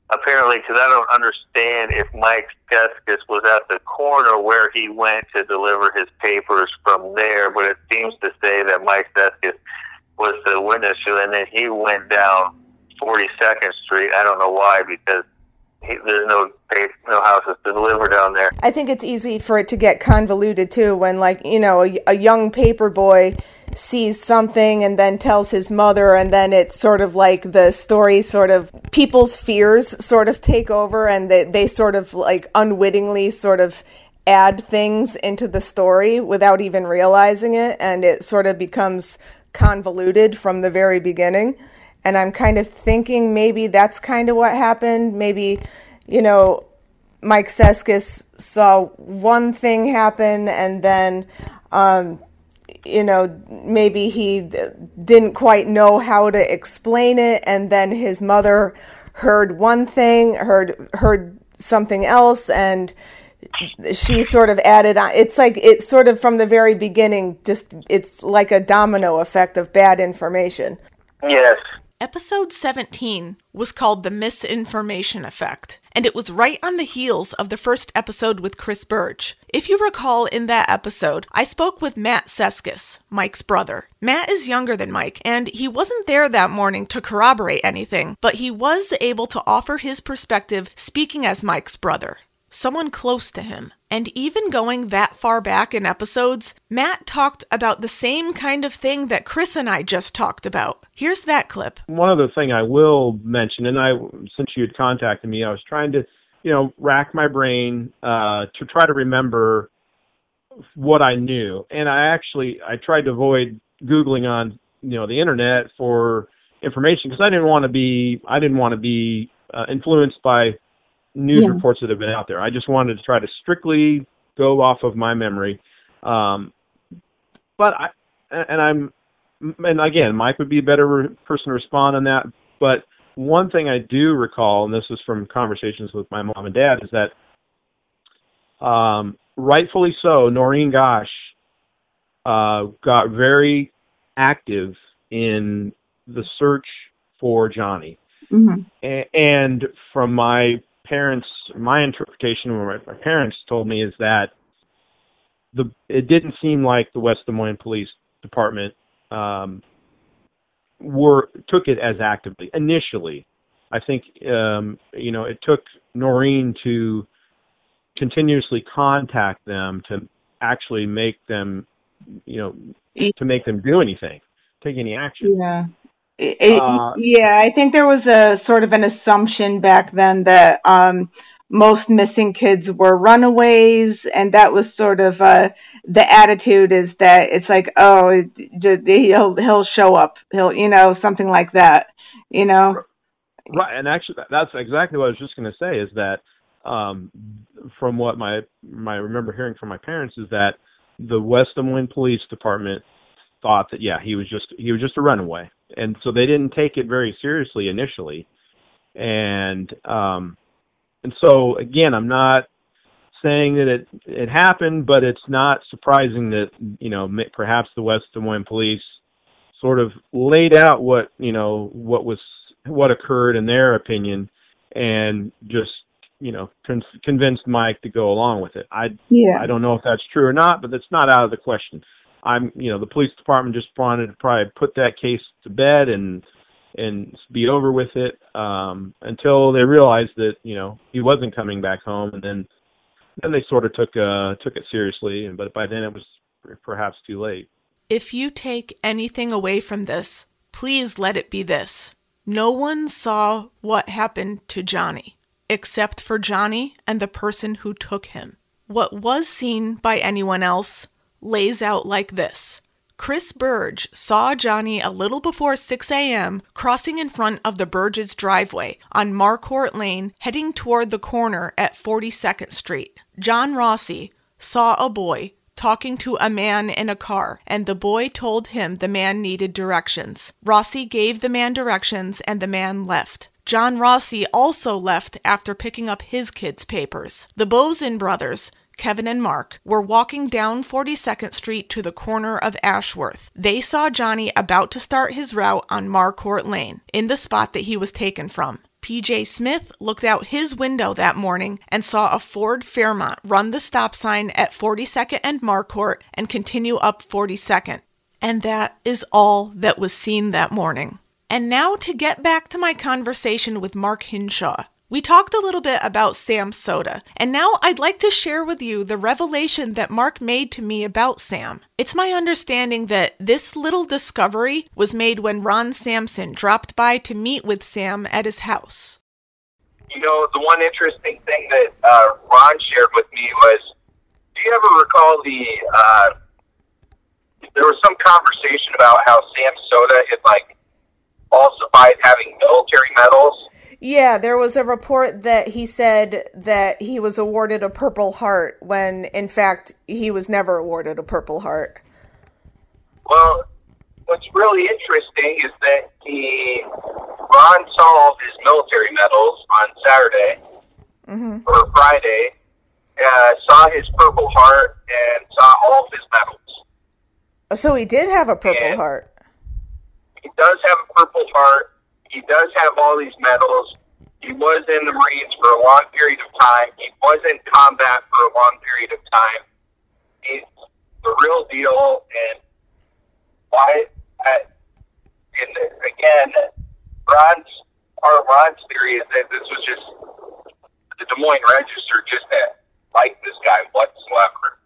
apparently, 0.10 0.58
because 0.58 0.78
I 0.80 0.90
don't 0.90 1.10
understand 1.10 1.92
if 1.94 2.08
Mike 2.14 2.48
Seskis 2.72 3.20
was 3.30 3.44
at 3.46 3.68
the 3.70 3.80
corner 3.86 4.40
where 4.40 4.70
he 4.74 4.90
went 4.90 5.26
to 5.36 5.44
deliver 5.46 5.92
his 5.96 6.08
papers 6.20 6.70
from 6.84 7.14
there, 7.16 7.50
but 7.52 7.66
it 7.66 7.78
seems 7.92 8.14
to 8.22 8.32
say 8.42 8.64
that 8.64 8.84
Mike 8.84 9.08
Seskis 9.16 9.54
was 10.18 10.34
the 10.46 10.62
witness, 10.62 10.98
and 11.08 11.34
then 11.34 11.46
he 11.52 11.70
went 11.70 12.10
down 12.10 12.60
42nd 13.02 13.74
Street. 13.86 14.12
I 14.16 14.24
don't 14.24 14.40
know 14.40 14.52
why, 14.52 14.84
because 14.88 15.24
he, 15.84 15.98
there's 16.06 16.28
no 16.28 16.52
down 18.08 18.34
there. 18.34 18.52
I 18.62 18.72
think 18.72 18.90
it's 18.90 19.04
easy 19.04 19.40
for 19.40 19.58
it 19.58 19.68
to 19.70 19.78
get 19.78 20.00
convoluted 20.00 20.72
too 20.72 20.96
when, 20.96 21.20
like, 21.20 21.42
you 21.46 21.60
know, 21.60 21.84
a, 21.84 21.98
a 22.08 22.14
young 22.14 22.52
paper 22.52 22.90
boy 22.90 23.36
sees 23.76 24.24
something 24.24 24.84
and 24.84 25.00
then 25.00 25.18
tells 25.18 25.50
his 25.50 25.72
mother, 25.72 26.16
and 26.16 26.32
then 26.32 26.54
it's 26.54 26.80
sort 26.80 27.02
of 27.02 27.16
like 27.16 27.52
the 27.52 27.72
story 27.72 28.22
sort 28.22 28.52
of 28.52 28.72
people's 28.92 29.36
fears 29.38 30.04
sort 30.04 30.30
of 30.30 30.42
take 30.42 30.70
over, 30.70 31.08
and 31.08 31.30
they, 31.32 31.44
they 31.44 31.68
sort 31.68 31.96
of 31.96 32.14
like 32.14 32.50
unwittingly 32.54 33.32
sort 33.32 33.60
of 33.60 33.84
add 34.28 34.66
things 34.68 35.16
into 35.18 35.48
the 35.48 35.60
story 35.60 36.20
without 36.20 36.62
even 36.62 36.86
realizing 36.86 37.56
it, 37.56 37.76
and 37.80 38.06
it 38.06 38.24
sort 38.24 38.46
of 38.46 38.58
becomes 38.58 39.18
convoluted 39.54 40.38
from 40.38 40.62
the 40.62 40.70
very 40.72 41.00
beginning. 41.00 41.56
And 42.06 42.18
I'm 42.18 42.32
kind 42.32 42.58
of 42.58 42.68
thinking 42.68 43.34
maybe 43.34 43.68
that's 43.68 44.00
kind 44.00 44.30
of 44.30 44.36
what 44.36 44.52
happened. 44.52 45.18
Maybe, 45.18 45.60
you 46.06 46.22
know, 46.22 46.62
Mike 47.24 47.48
Seskis 47.48 48.24
saw 48.40 48.86
one 48.98 49.54
thing 49.54 49.86
happen 49.86 50.48
and 50.48 50.84
then 50.84 51.26
um, 51.72 52.20
you 52.86 53.04
know, 53.04 53.42
maybe 53.50 54.10
he 54.10 54.50
didn't 55.04 55.34
quite 55.34 55.68
know 55.68 56.00
how 56.00 56.30
to 56.30 56.54
explain 56.54 57.18
it, 57.20 57.44
and 57.48 57.70
then 57.70 57.92
his 57.92 58.22
mother 58.22 58.74
heard 59.14 59.58
one 59.58 59.86
thing, 59.86 60.36
heard 60.36 60.90
heard 60.94 61.38
something 61.56 62.06
else, 62.06 62.50
and 62.50 62.94
she 63.94 64.24
sort 64.24 64.50
of 64.50 64.60
added 64.60 64.98
on. 64.98 65.12
It's 65.12 65.38
like 65.38 65.58
it's 65.58 65.88
sort 65.88 66.08
of 66.08 66.20
from 66.20 66.38
the 66.38 66.46
very 66.46 66.74
beginning, 66.74 67.38
just 67.46 67.74
it's 67.90 68.22
like 68.22 68.52
a 68.52 68.60
domino 68.60 69.20
effect 69.20 69.58
of 69.58 69.72
bad 69.72 70.00
information. 70.00 70.78
Yes. 71.24 71.58
Episode 72.04 72.52
17 72.52 73.38
was 73.54 73.72
called 73.72 74.04
The 74.04 74.12
Misinformation 74.12 75.24
Effect 75.24 75.80
and 75.94 76.06
it 76.06 76.14
was 76.14 76.30
right 76.30 76.60
on 76.62 76.76
the 76.76 76.84
heels 76.84 77.32
of 77.34 77.48
the 77.48 77.56
first 77.56 77.94
episode 77.96 78.42
with 78.42 78.58
Chris 78.58 78.84
Burge. 78.84 79.38
If 79.48 79.70
you 79.70 79.78
recall, 79.78 80.26
in 80.26 80.48
that 80.48 80.70
episode, 80.70 81.28
I 81.32 81.44
spoke 81.44 81.82
with 81.82 81.96
Matt 81.96 82.26
Seskis, 82.26 83.00
Mike's 83.10 83.42
brother. 83.42 83.88
Matt 84.02 84.30
is 84.30 84.48
younger 84.48 84.76
than 84.76 84.92
Mike, 84.92 85.22
and 85.24 85.48
he 85.48 85.68
wasn't 85.68 86.08
there 86.08 86.28
that 86.28 86.50
morning 86.50 86.86
to 86.88 87.00
corroborate 87.00 87.62
anything, 87.64 88.18
but 88.20 88.36
he 88.36 88.52
was 88.52 88.94
able 89.00 89.28
to 89.28 89.44
offer 89.48 89.78
his 89.78 90.02
perspective 90.02 90.70
speaking 90.76 91.26
as 91.26 91.42
Mike's 91.42 91.78
brother 91.78 92.18
someone 92.54 92.92
close 92.92 93.32
to 93.32 93.42
him. 93.42 93.74
And 93.90 94.10
even 94.18 94.50
going 94.50 94.88
that 94.88 95.16
far 95.16 95.42
back 95.42 95.74
in 95.74 95.86
episodes, 95.86 96.54
Matt 96.70 97.06
talked 97.06 97.44
about 97.52 97.82
the 97.82 97.88
same 97.88 98.34
kind 98.34 98.66
of 98.66 98.74
thing 98.74 99.08
that 99.08 99.26
Chris 99.26 99.56
and 99.56 99.70
I 99.70 99.84
just 99.84 100.16
talked 100.16 100.46
about. 100.46 100.86
Here's 100.92 101.22
that 101.22 101.50
clip. 101.50 101.80
One 101.88 102.10
other 102.10 102.28
thing 102.34 102.52
I 102.52 102.64
will 102.64 103.20
mention, 103.24 103.66
and 103.66 103.80
I, 103.80 103.92
since 104.36 104.52
you 104.56 104.64
had 104.64 104.76
contacted 104.76 105.30
me, 105.30 105.44
I 105.44 105.52
was 105.52 105.62
trying 105.68 105.92
to, 105.92 106.04
you 106.44 106.52
know, 106.52 106.74
rack 106.78 107.14
my 107.14 107.28
brain 107.28 107.94
uh, 108.02 108.48
to 108.58 108.66
try 108.66 108.86
to 108.86 108.94
remember 108.94 109.70
what 110.76 111.02
I 111.02 111.16
knew, 111.16 111.66
and 111.72 111.90
I 111.90 112.08
actually 112.08 112.60
I 112.68 112.76
tried 112.76 113.06
to 113.06 113.12
avoid 113.12 113.60
googling 113.84 114.28
on, 114.30 114.60
you 114.82 114.92
know, 114.92 115.08
the 115.08 115.20
internet 115.20 115.68
for 115.78 116.28
information 116.62 117.10
because 117.10 117.26
I 117.26 117.30
didn't 117.30 117.46
want 117.46 117.64
to 117.64 117.70
be 117.70 118.22
I 118.28 118.40
didn't 118.40 118.58
want 118.58 118.74
to 118.74 118.78
be 118.78 119.32
uh, 119.54 119.66
influenced 119.70 120.22
by 120.24 120.52
news 121.16 121.42
yeah. 121.44 121.50
reports 121.50 121.80
that 121.82 121.90
have 121.90 122.00
been 122.00 122.10
out 122.10 122.28
there. 122.28 122.42
I 122.42 122.50
just 122.50 122.68
wanted 122.68 122.98
to 122.98 123.04
try 123.04 123.20
to 123.20 123.28
strictly 123.42 124.06
go 124.38 124.62
off 124.62 124.84
of 124.84 124.96
my 124.96 125.14
memory. 125.14 125.60
Um, 126.02 126.52
but 127.58 127.74
I, 127.76 127.88
and 128.32 128.62
I'm, 128.62 128.94
and 129.60 129.82
again, 129.82 130.16
Mike 130.16 130.40
would 130.40 130.50
be 130.50 130.60
a 130.60 130.64
better 130.64 131.16
person 131.26 131.46
to 131.46 131.52
respond 131.52 131.96
on 131.96 132.04
that. 132.06 132.26
But 132.60 132.84
one 133.16 133.50
thing 133.50 133.70
I 133.70 133.80
do 133.80 134.14
recall, 134.14 134.66
and 134.66 134.74
this 134.74 134.86
is 134.90 135.00
from 135.06 135.26
conversations 135.28 135.92
with 135.94 136.10
my 136.10 136.22
mom 136.22 136.46
and 136.46 136.54
dad, 136.54 136.80
is 136.82 136.90
that 136.92 138.66
um, 138.66 139.18
rightfully 139.36 139.96
so, 140.02 140.30
Noreen 140.30 140.72
Gosch 140.72 141.10
uh, 142.26 142.66
got 142.84 143.10
very 143.10 143.72
active 144.18 144.74
in 145.12 145.74
the 146.08 146.24
search 146.40 146.66
for 147.20 147.50
Johnny. 147.50 147.98
Mm-hmm. 148.32 148.62
A- 148.84 149.10
and 149.14 149.66
from 149.92 150.14
my 150.14 150.56
parents, 150.94 151.28
my 151.58 151.84
interpretation 151.84 152.52
of 152.52 152.68
what 152.68 152.86
my 152.86 152.94
parents 152.94 153.36
told 153.50 153.68
me 153.68 153.84
is 153.84 153.94
that 153.98 154.30
the 155.56 155.72
it 155.90 156.08
didn't 156.08 156.36
seem 156.40 156.64
like 156.64 156.94
the 156.94 157.00
West 157.00 157.22
Des 157.26 157.32
Moines 157.32 157.58
Police 157.60 157.90
Department 158.22 158.76
um, 159.10 159.64
were 160.80 161.30
took 161.48 161.68
it 161.68 161.80
as 161.80 161.96
actively 162.00 162.52
initially. 162.54 163.26
I 163.72 163.80
think 163.80 164.04
um, 164.28 164.78
you 164.94 165.12
know 165.12 165.24
it 165.24 165.40
took 165.42 165.62
Noreen 165.96 166.54
to 166.64 167.08
continuously 167.98 168.64
contact 168.74 169.44
them 169.46 169.82
to 169.90 170.08
actually 170.42 170.86
make 170.86 171.18
them 171.28 171.66
you 172.26 172.38
know 172.38 172.56
to 173.18 173.26
make 173.26 173.46
them 173.46 173.62
do 173.62 173.82
anything, 173.82 174.22
take 174.64 174.78
any 174.78 174.96
action. 174.96 175.40
Yeah. 175.40 175.66
It, 176.20 176.62
uh, 176.62 176.94
yeah, 176.98 177.42
I 177.44 177.52
think 177.54 177.74
there 177.74 177.88
was 177.88 178.06
a 178.06 178.44
sort 178.46 178.64
of 178.64 178.72
an 178.72 178.84
assumption 178.84 179.62
back 179.62 179.92
then 179.94 180.24
that 180.26 180.60
um, 180.64 181.10
most 181.50 181.90
missing 181.90 182.34
kids 182.34 182.64
were 182.76 182.98
runaways, 182.98 183.96
and 184.14 184.34
that 184.34 184.54
was 184.54 184.66
sort 184.78 185.00
of 185.00 185.20
uh, 185.20 185.50
the 185.88 186.06
attitude 186.08 186.72
is 186.72 186.90
that 187.00 187.28
it's 187.32 187.50
like, 187.50 187.66
oh, 187.78 188.22
he'll 188.62 189.36
he'll 189.36 189.68
show 189.76 189.96
up, 189.96 190.16
he'll 190.32 190.54
you 190.54 190.70
know 190.70 190.96
something 191.02 191.28
like 191.28 191.52
that, 191.54 191.88
you 192.30 192.46
know. 192.46 192.84
Right, 193.50 193.78
and 193.78 193.88
actually, 193.88 194.18
that's 194.30 194.52
exactly 194.54 194.98
what 194.98 195.06
I 195.06 195.10
was 195.10 195.18
just 195.18 195.36
going 195.36 195.52
to 195.52 195.58
say. 195.58 195.80
Is 195.80 195.90
that 195.96 196.22
um, 196.64 197.12
from 197.80 197.98
what 197.98 198.20
my 198.20 198.42
my 198.62 198.96
remember 198.96 199.34
hearing 199.34 199.56
from 199.60 199.70
my 199.70 199.78
parents 199.78 200.16
is 200.18 200.30
that 200.30 200.56
the 201.00 201.20
West 201.20 201.52
Des 201.56 201.64
Moines 201.64 201.90
Police 201.92 202.22
Department 202.30 202.84
thought 203.42 203.70
that 203.72 203.82
yeah 203.82 203.98
he 204.02 204.16
was 204.16 204.30
just 204.30 204.54
he 204.58 204.72
was 204.72 204.80
just 204.80 204.98
a 204.98 205.02
runaway 205.02 205.50
and 205.78 205.96
so 206.04 206.12
they 206.12 206.26
didn't 206.26 206.52
take 206.52 206.78
it 206.78 206.88
very 206.88 207.18
seriously 207.22 207.68
initially 207.68 208.28
and 208.96 209.74
um, 209.86 210.38
and 211.04 211.14
so 211.20 211.58
again, 211.58 211.94
I'm 211.94 212.08
not 212.08 212.46
saying 213.22 213.56
that 213.56 213.68
it 213.68 213.88
it 214.06 214.30
happened, 214.30 214.86
but 214.86 215.04
it's 215.04 215.28
not 215.28 215.62
surprising 215.70 216.30
that 216.32 216.52
you 216.80 216.90
know 216.90 217.10
perhaps 217.34 217.70
the 217.76 217.82
West 217.82 218.06
Des 218.14 218.20
Moines 218.20 218.46
police 218.46 218.84
sort 219.60 219.80
of 219.80 219.92
laid 220.12 220.56
out 220.56 220.82
what 220.84 221.10
you 221.18 221.32
know 221.32 221.70
what 221.74 222.06
was 222.06 222.20
what 222.66 222.92
occurred 222.92 223.36
in 223.36 223.46
their 223.46 223.76
opinion, 223.76 224.30
and 224.76 225.32
just 225.48 225.72
you 226.20 226.32
know 226.32 226.50
con- 226.66 226.84
convinced 227.04 227.48
Mike 227.48 227.82
to 227.82 227.90
go 227.90 228.12
along 228.12 228.42
with 228.42 228.56
it. 228.56 228.68
I 228.72 228.90
yeah. 229.10 229.40
I 229.42 229.48
don't 229.48 229.62
know 229.62 229.74
if 229.74 229.82
that's 229.84 230.04
true 230.12 230.26
or 230.26 230.34
not, 230.34 230.62
but 230.62 230.72
that's 230.72 230.92
not 230.92 231.10
out 231.10 231.26
of 231.26 231.32
the 231.32 231.38
question. 231.38 231.84
I'm 232.24 232.52
you 232.56 232.72
know 232.72 232.80
the 232.80 232.88
police 232.88 233.12
department 233.18 233.56
just 233.56 233.70
wanted 233.78 234.08
to 234.08 234.14
probably 234.14 234.52
put 234.56 234.76
that 234.76 234.98
case 235.00 235.22
to 235.44 235.50
bed 235.50 235.90
and 235.90 236.24
and 236.76 237.18
be 237.32 237.48
over 237.48 237.72
with 237.72 237.96
it 237.96 238.20
um, 238.36 238.96
until 239.02 239.52
they 239.52 239.64
realized 239.64 240.12
that 240.18 240.36
you 240.44 240.56
know 240.56 240.80
he 240.92 241.02
wasn't 241.02 241.36
coming 241.36 241.62
back 241.62 241.84
home, 241.84 242.12
and 242.14 242.24
then 242.24 242.48
then 243.22 243.32
they 243.32 243.44
sort 243.50 243.66
of 243.66 243.74
took 243.74 243.96
uh, 243.96 244.36
took 244.42 244.56
it 244.56 244.64
seriously. 244.72 245.26
And 245.26 245.38
But 245.38 245.54
by 245.54 245.68
then 245.68 245.84
it 245.84 245.94
was 245.94 246.04
perhaps 246.64 246.98
too 247.06 247.22
late. 247.22 247.50
If 247.90 248.14
you 248.14 248.32
take 248.32 248.80
anything 248.84 249.32
away 249.32 249.60
from 249.60 249.86
this, 249.86 250.26
please 250.52 250.98
let 250.98 251.18
it 251.18 251.30
be 251.30 251.44
this: 251.44 251.94
no 252.26 252.52
one 252.52 252.90
saw 252.90 253.50
what 253.62 253.90
happened 253.90 254.48
to 254.50 254.64
Johnny 254.64 255.18
except 255.50 256.02
for 256.02 256.18
Johnny 256.18 256.76
and 256.88 257.00
the 257.00 257.08
person 257.08 257.56
who 257.56 257.74
took 257.74 258.08
him. 258.08 258.38
What 258.68 258.94
was 258.94 259.28
seen 259.28 259.76
by 259.76 259.98
anyone 259.98 260.42
else 260.42 260.88
lays 261.24 261.62
out 261.62 261.86
like 261.86 262.12
this. 262.12 262.62
Chris 262.98 263.32
Burge 263.32 263.88
saw 263.94 264.36
Johnny 264.36 264.80
a 264.80 264.90
little 264.90 265.20
before 265.20 265.56
6 265.56 265.92
a.m. 265.92 266.42
crossing 266.54 267.00
in 267.00 267.10
front 267.10 267.42
of 267.44 267.58
the 267.58 267.66
Burge's 267.66 268.16
driveway 268.16 268.78
on 268.92 269.14
Marcourt 269.14 269.74
Lane, 269.74 270.14
heading 270.20 270.54
toward 270.54 270.92
the 270.92 271.00
corner 271.00 271.54
at 271.58 271.76
42nd 271.76 272.54
Street. 272.54 272.98
John 273.20 273.56
Rossi 273.56 274.14
saw 274.38 274.76
a 274.76 274.90
boy 274.90 275.34
talking 275.56 275.98
to 275.98 276.18
a 276.20 276.30
man 276.30 276.70
in 276.70 276.90
a 276.90 276.96
car, 276.96 277.40
and 277.48 277.66
the 277.66 277.76
boy 277.76 278.10
told 278.10 278.50
him 278.50 278.78
the 278.78 278.88
man 278.88 279.22
needed 279.22 279.54
directions. 279.54 280.34
Rossi 280.44 280.86
gave 280.86 281.20
the 281.20 281.30
man 281.30 281.54
directions, 281.54 282.22
and 282.22 282.40
the 282.40 282.48
man 282.48 282.86
left. 282.86 283.30
John 283.46 283.78
Rossi 283.78 284.26
also 284.28 284.78
left 284.78 285.18
after 285.26 285.54
picking 285.54 285.90
up 285.90 286.02
his 286.02 286.32
kids' 286.32 286.64
papers. 286.64 287.28
The 287.36 287.46
Bozen 287.46 287.98
brothers 287.98 288.52
Kevin 288.78 289.08
and 289.08 289.22
Mark, 289.22 289.60
were 289.64 289.82
walking 289.82 290.28
down 290.28 290.64
42nd 290.64 291.34
Street 291.34 291.70
to 291.70 291.82
the 291.82 291.92
corner 291.92 292.38
of 292.38 292.58
Ashworth. 292.64 293.32
They 293.36 293.62
saw 293.62 293.90
Johnny 293.90 294.32
about 294.36 294.72
to 294.72 294.80
start 294.80 295.14
his 295.14 295.34
route 295.34 295.66
on 295.70 295.90
Marcourt 295.90 296.46
Lane, 296.46 296.82
in 296.92 297.08
the 297.08 297.18
spot 297.18 297.54
that 297.54 297.62
he 297.62 297.78
was 297.78 297.92
taken 297.92 298.28
from. 298.28 298.60
PJ 298.84 299.26
Smith 299.28 299.72
looked 299.80 300.04
out 300.04 300.26
his 300.26 300.56
window 300.56 300.94
that 300.94 301.16
morning 301.16 301.60
and 301.70 301.86
saw 301.86 302.14
a 302.14 302.20
Ford 302.20 302.66
Fairmont 302.66 303.18
run 303.24 303.52
the 303.52 303.62
stop 303.62 303.96
sign 303.96 304.30
at 304.32 304.52
42nd 304.52 305.22
and 305.24 305.42
Marcourt 305.42 306.02
and 306.14 306.28
continue 306.28 306.76
up 306.76 307.02
42nd. 307.02 307.80
And 308.22 308.42
that 308.42 308.78
is 308.84 309.06
all 309.12 309.54
that 309.56 309.80
was 309.80 309.94
seen 309.94 310.32
that 310.32 310.52
morning. 310.52 311.00
And 311.30 311.50
now 311.50 311.76
to 311.78 311.94
get 311.94 312.22
back 312.22 312.50
to 312.50 312.58
my 312.58 312.74
conversation 312.74 313.62
with 313.62 313.74
Mark 313.74 314.04
Hinshaw. 314.04 314.66
We 314.94 315.02
talked 315.02 315.34
a 315.34 315.40
little 315.40 315.60
bit 315.60 315.80
about 315.82 316.16
Sam 316.16 316.52
Soda, 316.52 317.02
and 317.18 317.32
now 317.32 317.58
I'd 317.64 317.80
like 317.80 317.98
to 317.98 318.12
share 318.12 318.46
with 318.46 318.62
you 318.62 318.84
the 318.84 318.96
revelation 318.96 319.74
that 319.74 319.90
Mark 319.90 320.22
made 320.22 320.52
to 320.52 320.62
me 320.62 320.84
about 320.84 321.20
Sam. 321.20 321.62
It's 321.80 321.96
my 321.96 322.12
understanding 322.12 322.86
that 322.94 323.16
this 323.20 323.56
little 323.56 323.86
discovery 323.86 324.68
was 324.76 324.94
made 324.94 325.18
when 325.18 325.42
Ron 325.42 325.74
Sampson 325.74 326.32
dropped 326.32 326.76
by 326.76 327.00
to 327.00 327.16
meet 327.16 327.44
with 327.44 327.64
Sam 327.64 328.08
at 328.12 328.26
his 328.26 328.46
house. 328.46 329.00
You 329.90 330.02
know, 330.02 330.28
the 330.32 330.42
one 330.42 330.62
interesting 330.62 331.20
thing 331.26 331.48
that 331.50 331.74
uh, 331.84 332.10
Ron 332.32 332.56
shared 332.60 332.90
with 332.94 333.08
me 333.14 333.32
was 333.42 333.74
do 334.36 334.42
you 334.46 334.54
ever 334.54 334.78
recall 334.78 335.24
the. 335.26 335.48
Uh, 335.74 336.10
there 337.56 337.64
was 337.64 337.80
some 337.84 337.96
conversation 337.98 338.74
about 338.76 339.00
how 339.08 339.20
Sam 339.36 339.54
Soda 339.72 340.04
had, 340.12 340.20
like, 340.24 340.56
falsified 341.32 341.96
having 342.04 342.38
military 342.40 342.90
medals 342.96 343.50
yeah, 343.84 344.18
there 344.18 344.38
was 344.38 344.56
a 344.56 344.64
report 344.64 345.24
that 345.24 345.50
he 345.50 345.66
said 345.66 346.30
that 346.34 346.82
he 346.82 347.02
was 347.02 347.18
awarded 347.18 347.64
a 347.64 347.70
Purple 347.70 348.14
Heart 348.14 348.60
when, 348.62 349.04
in 349.14 349.28
fact, 349.28 349.76
he 349.88 350.10
was 350.10 350.30
never 350.30 350.56
awarded 350.56 351.00
a 351.00 351.04
Purple 351.04 351.42
Heart. 351.42 351.82
Well, 353.10 353.44
what's 354.06 354.26
really 354.34 354.62
interesting 354.62 355.36
is 355.44 355.52
that 355.60 355.92
he, 356.06 356.64
Ron 356.64 357.66
saw 357.78 357.84
all 357.84 358.18
his 358.26 358.34
military 358.46 358.90
medals 358.94 359.46
on 359.50 359.68
Saturday 359.86 360.42
mm-hmm. 361.06 361.38
or 361.46 361.72
Friday, 361.76 362.30
uh, 363.06 363.32
saw 363.50 363.70
his 363.72 363.84
Purple 363.98 364.30
Heart, 364.30 364.78
and 364.88 365.26
saw 365.38 365.56
all 365.62 365.84
of 365.84 365.92
his 365.92 366.08
medals. 366.14 367.60
So 367.62 367.76
he 367.76 367.84
did 367.84 368.10
have 368.10 368.30
a 368.30 368.38
Purple 368.38 368.64
and 368.64 368.78
Heart. 368.78 369.14
He 370.22 370.30
does 370.38 370.58
have 370.64 370.78
a 370.90 370.94
Purple 370.94 371.26
Heart 371.34 371.73
he 372.14 372.22
does 372.22 372.50
have 372.56 372.74
all 372.78 372.98
these 372.98 373.14
medals. 373.20 373.76
He 374.22 374.32
was 374.32 374.64
in 374.70 374.86
the 374.86 374.94
Marines 374.94 375.34
for 375.42 375.50
a 375.50 375.64
long 375.64 375.82
period 375.92 376.20
of 376.22 376.40
time. 376.40 376.70
He 376.78 376.88
was 377.02 377.20
in 377.30 377.40
combat 377.52 378.02
for 378.14 378.22
a 378.30 378.34
long 378.36 378.58
period 378.62 378.94
of 378.94 379.00
time. 379.12 379.42
He's 380.22 380.44
the 381.04 381.16
real 381.24 381.46
deal, 381.52 382.06
and 382.30 382.40
why? 383.50 383.86
And 384.26 385.50
again, 385.82 386.32
Ron's 387.10 387.50
of 388.04 388.26
Ron's 388.30 388.60
theory 388.70 388.96
is 388.96 389.08
that 389.16 389.30
this 389.32 389.42
was 389.50 389.66
just 389.66 389.82
the 391.00 391.06
Des 391.06 391.20
Moines 391.20 391.42
Register 391.52 392.04
just 392.08 392.26
that 392.32 392.64
like 392.94 393.18
this 393.26 393.36
guy 393.44 393.66
whatsoever. 393.72 394.60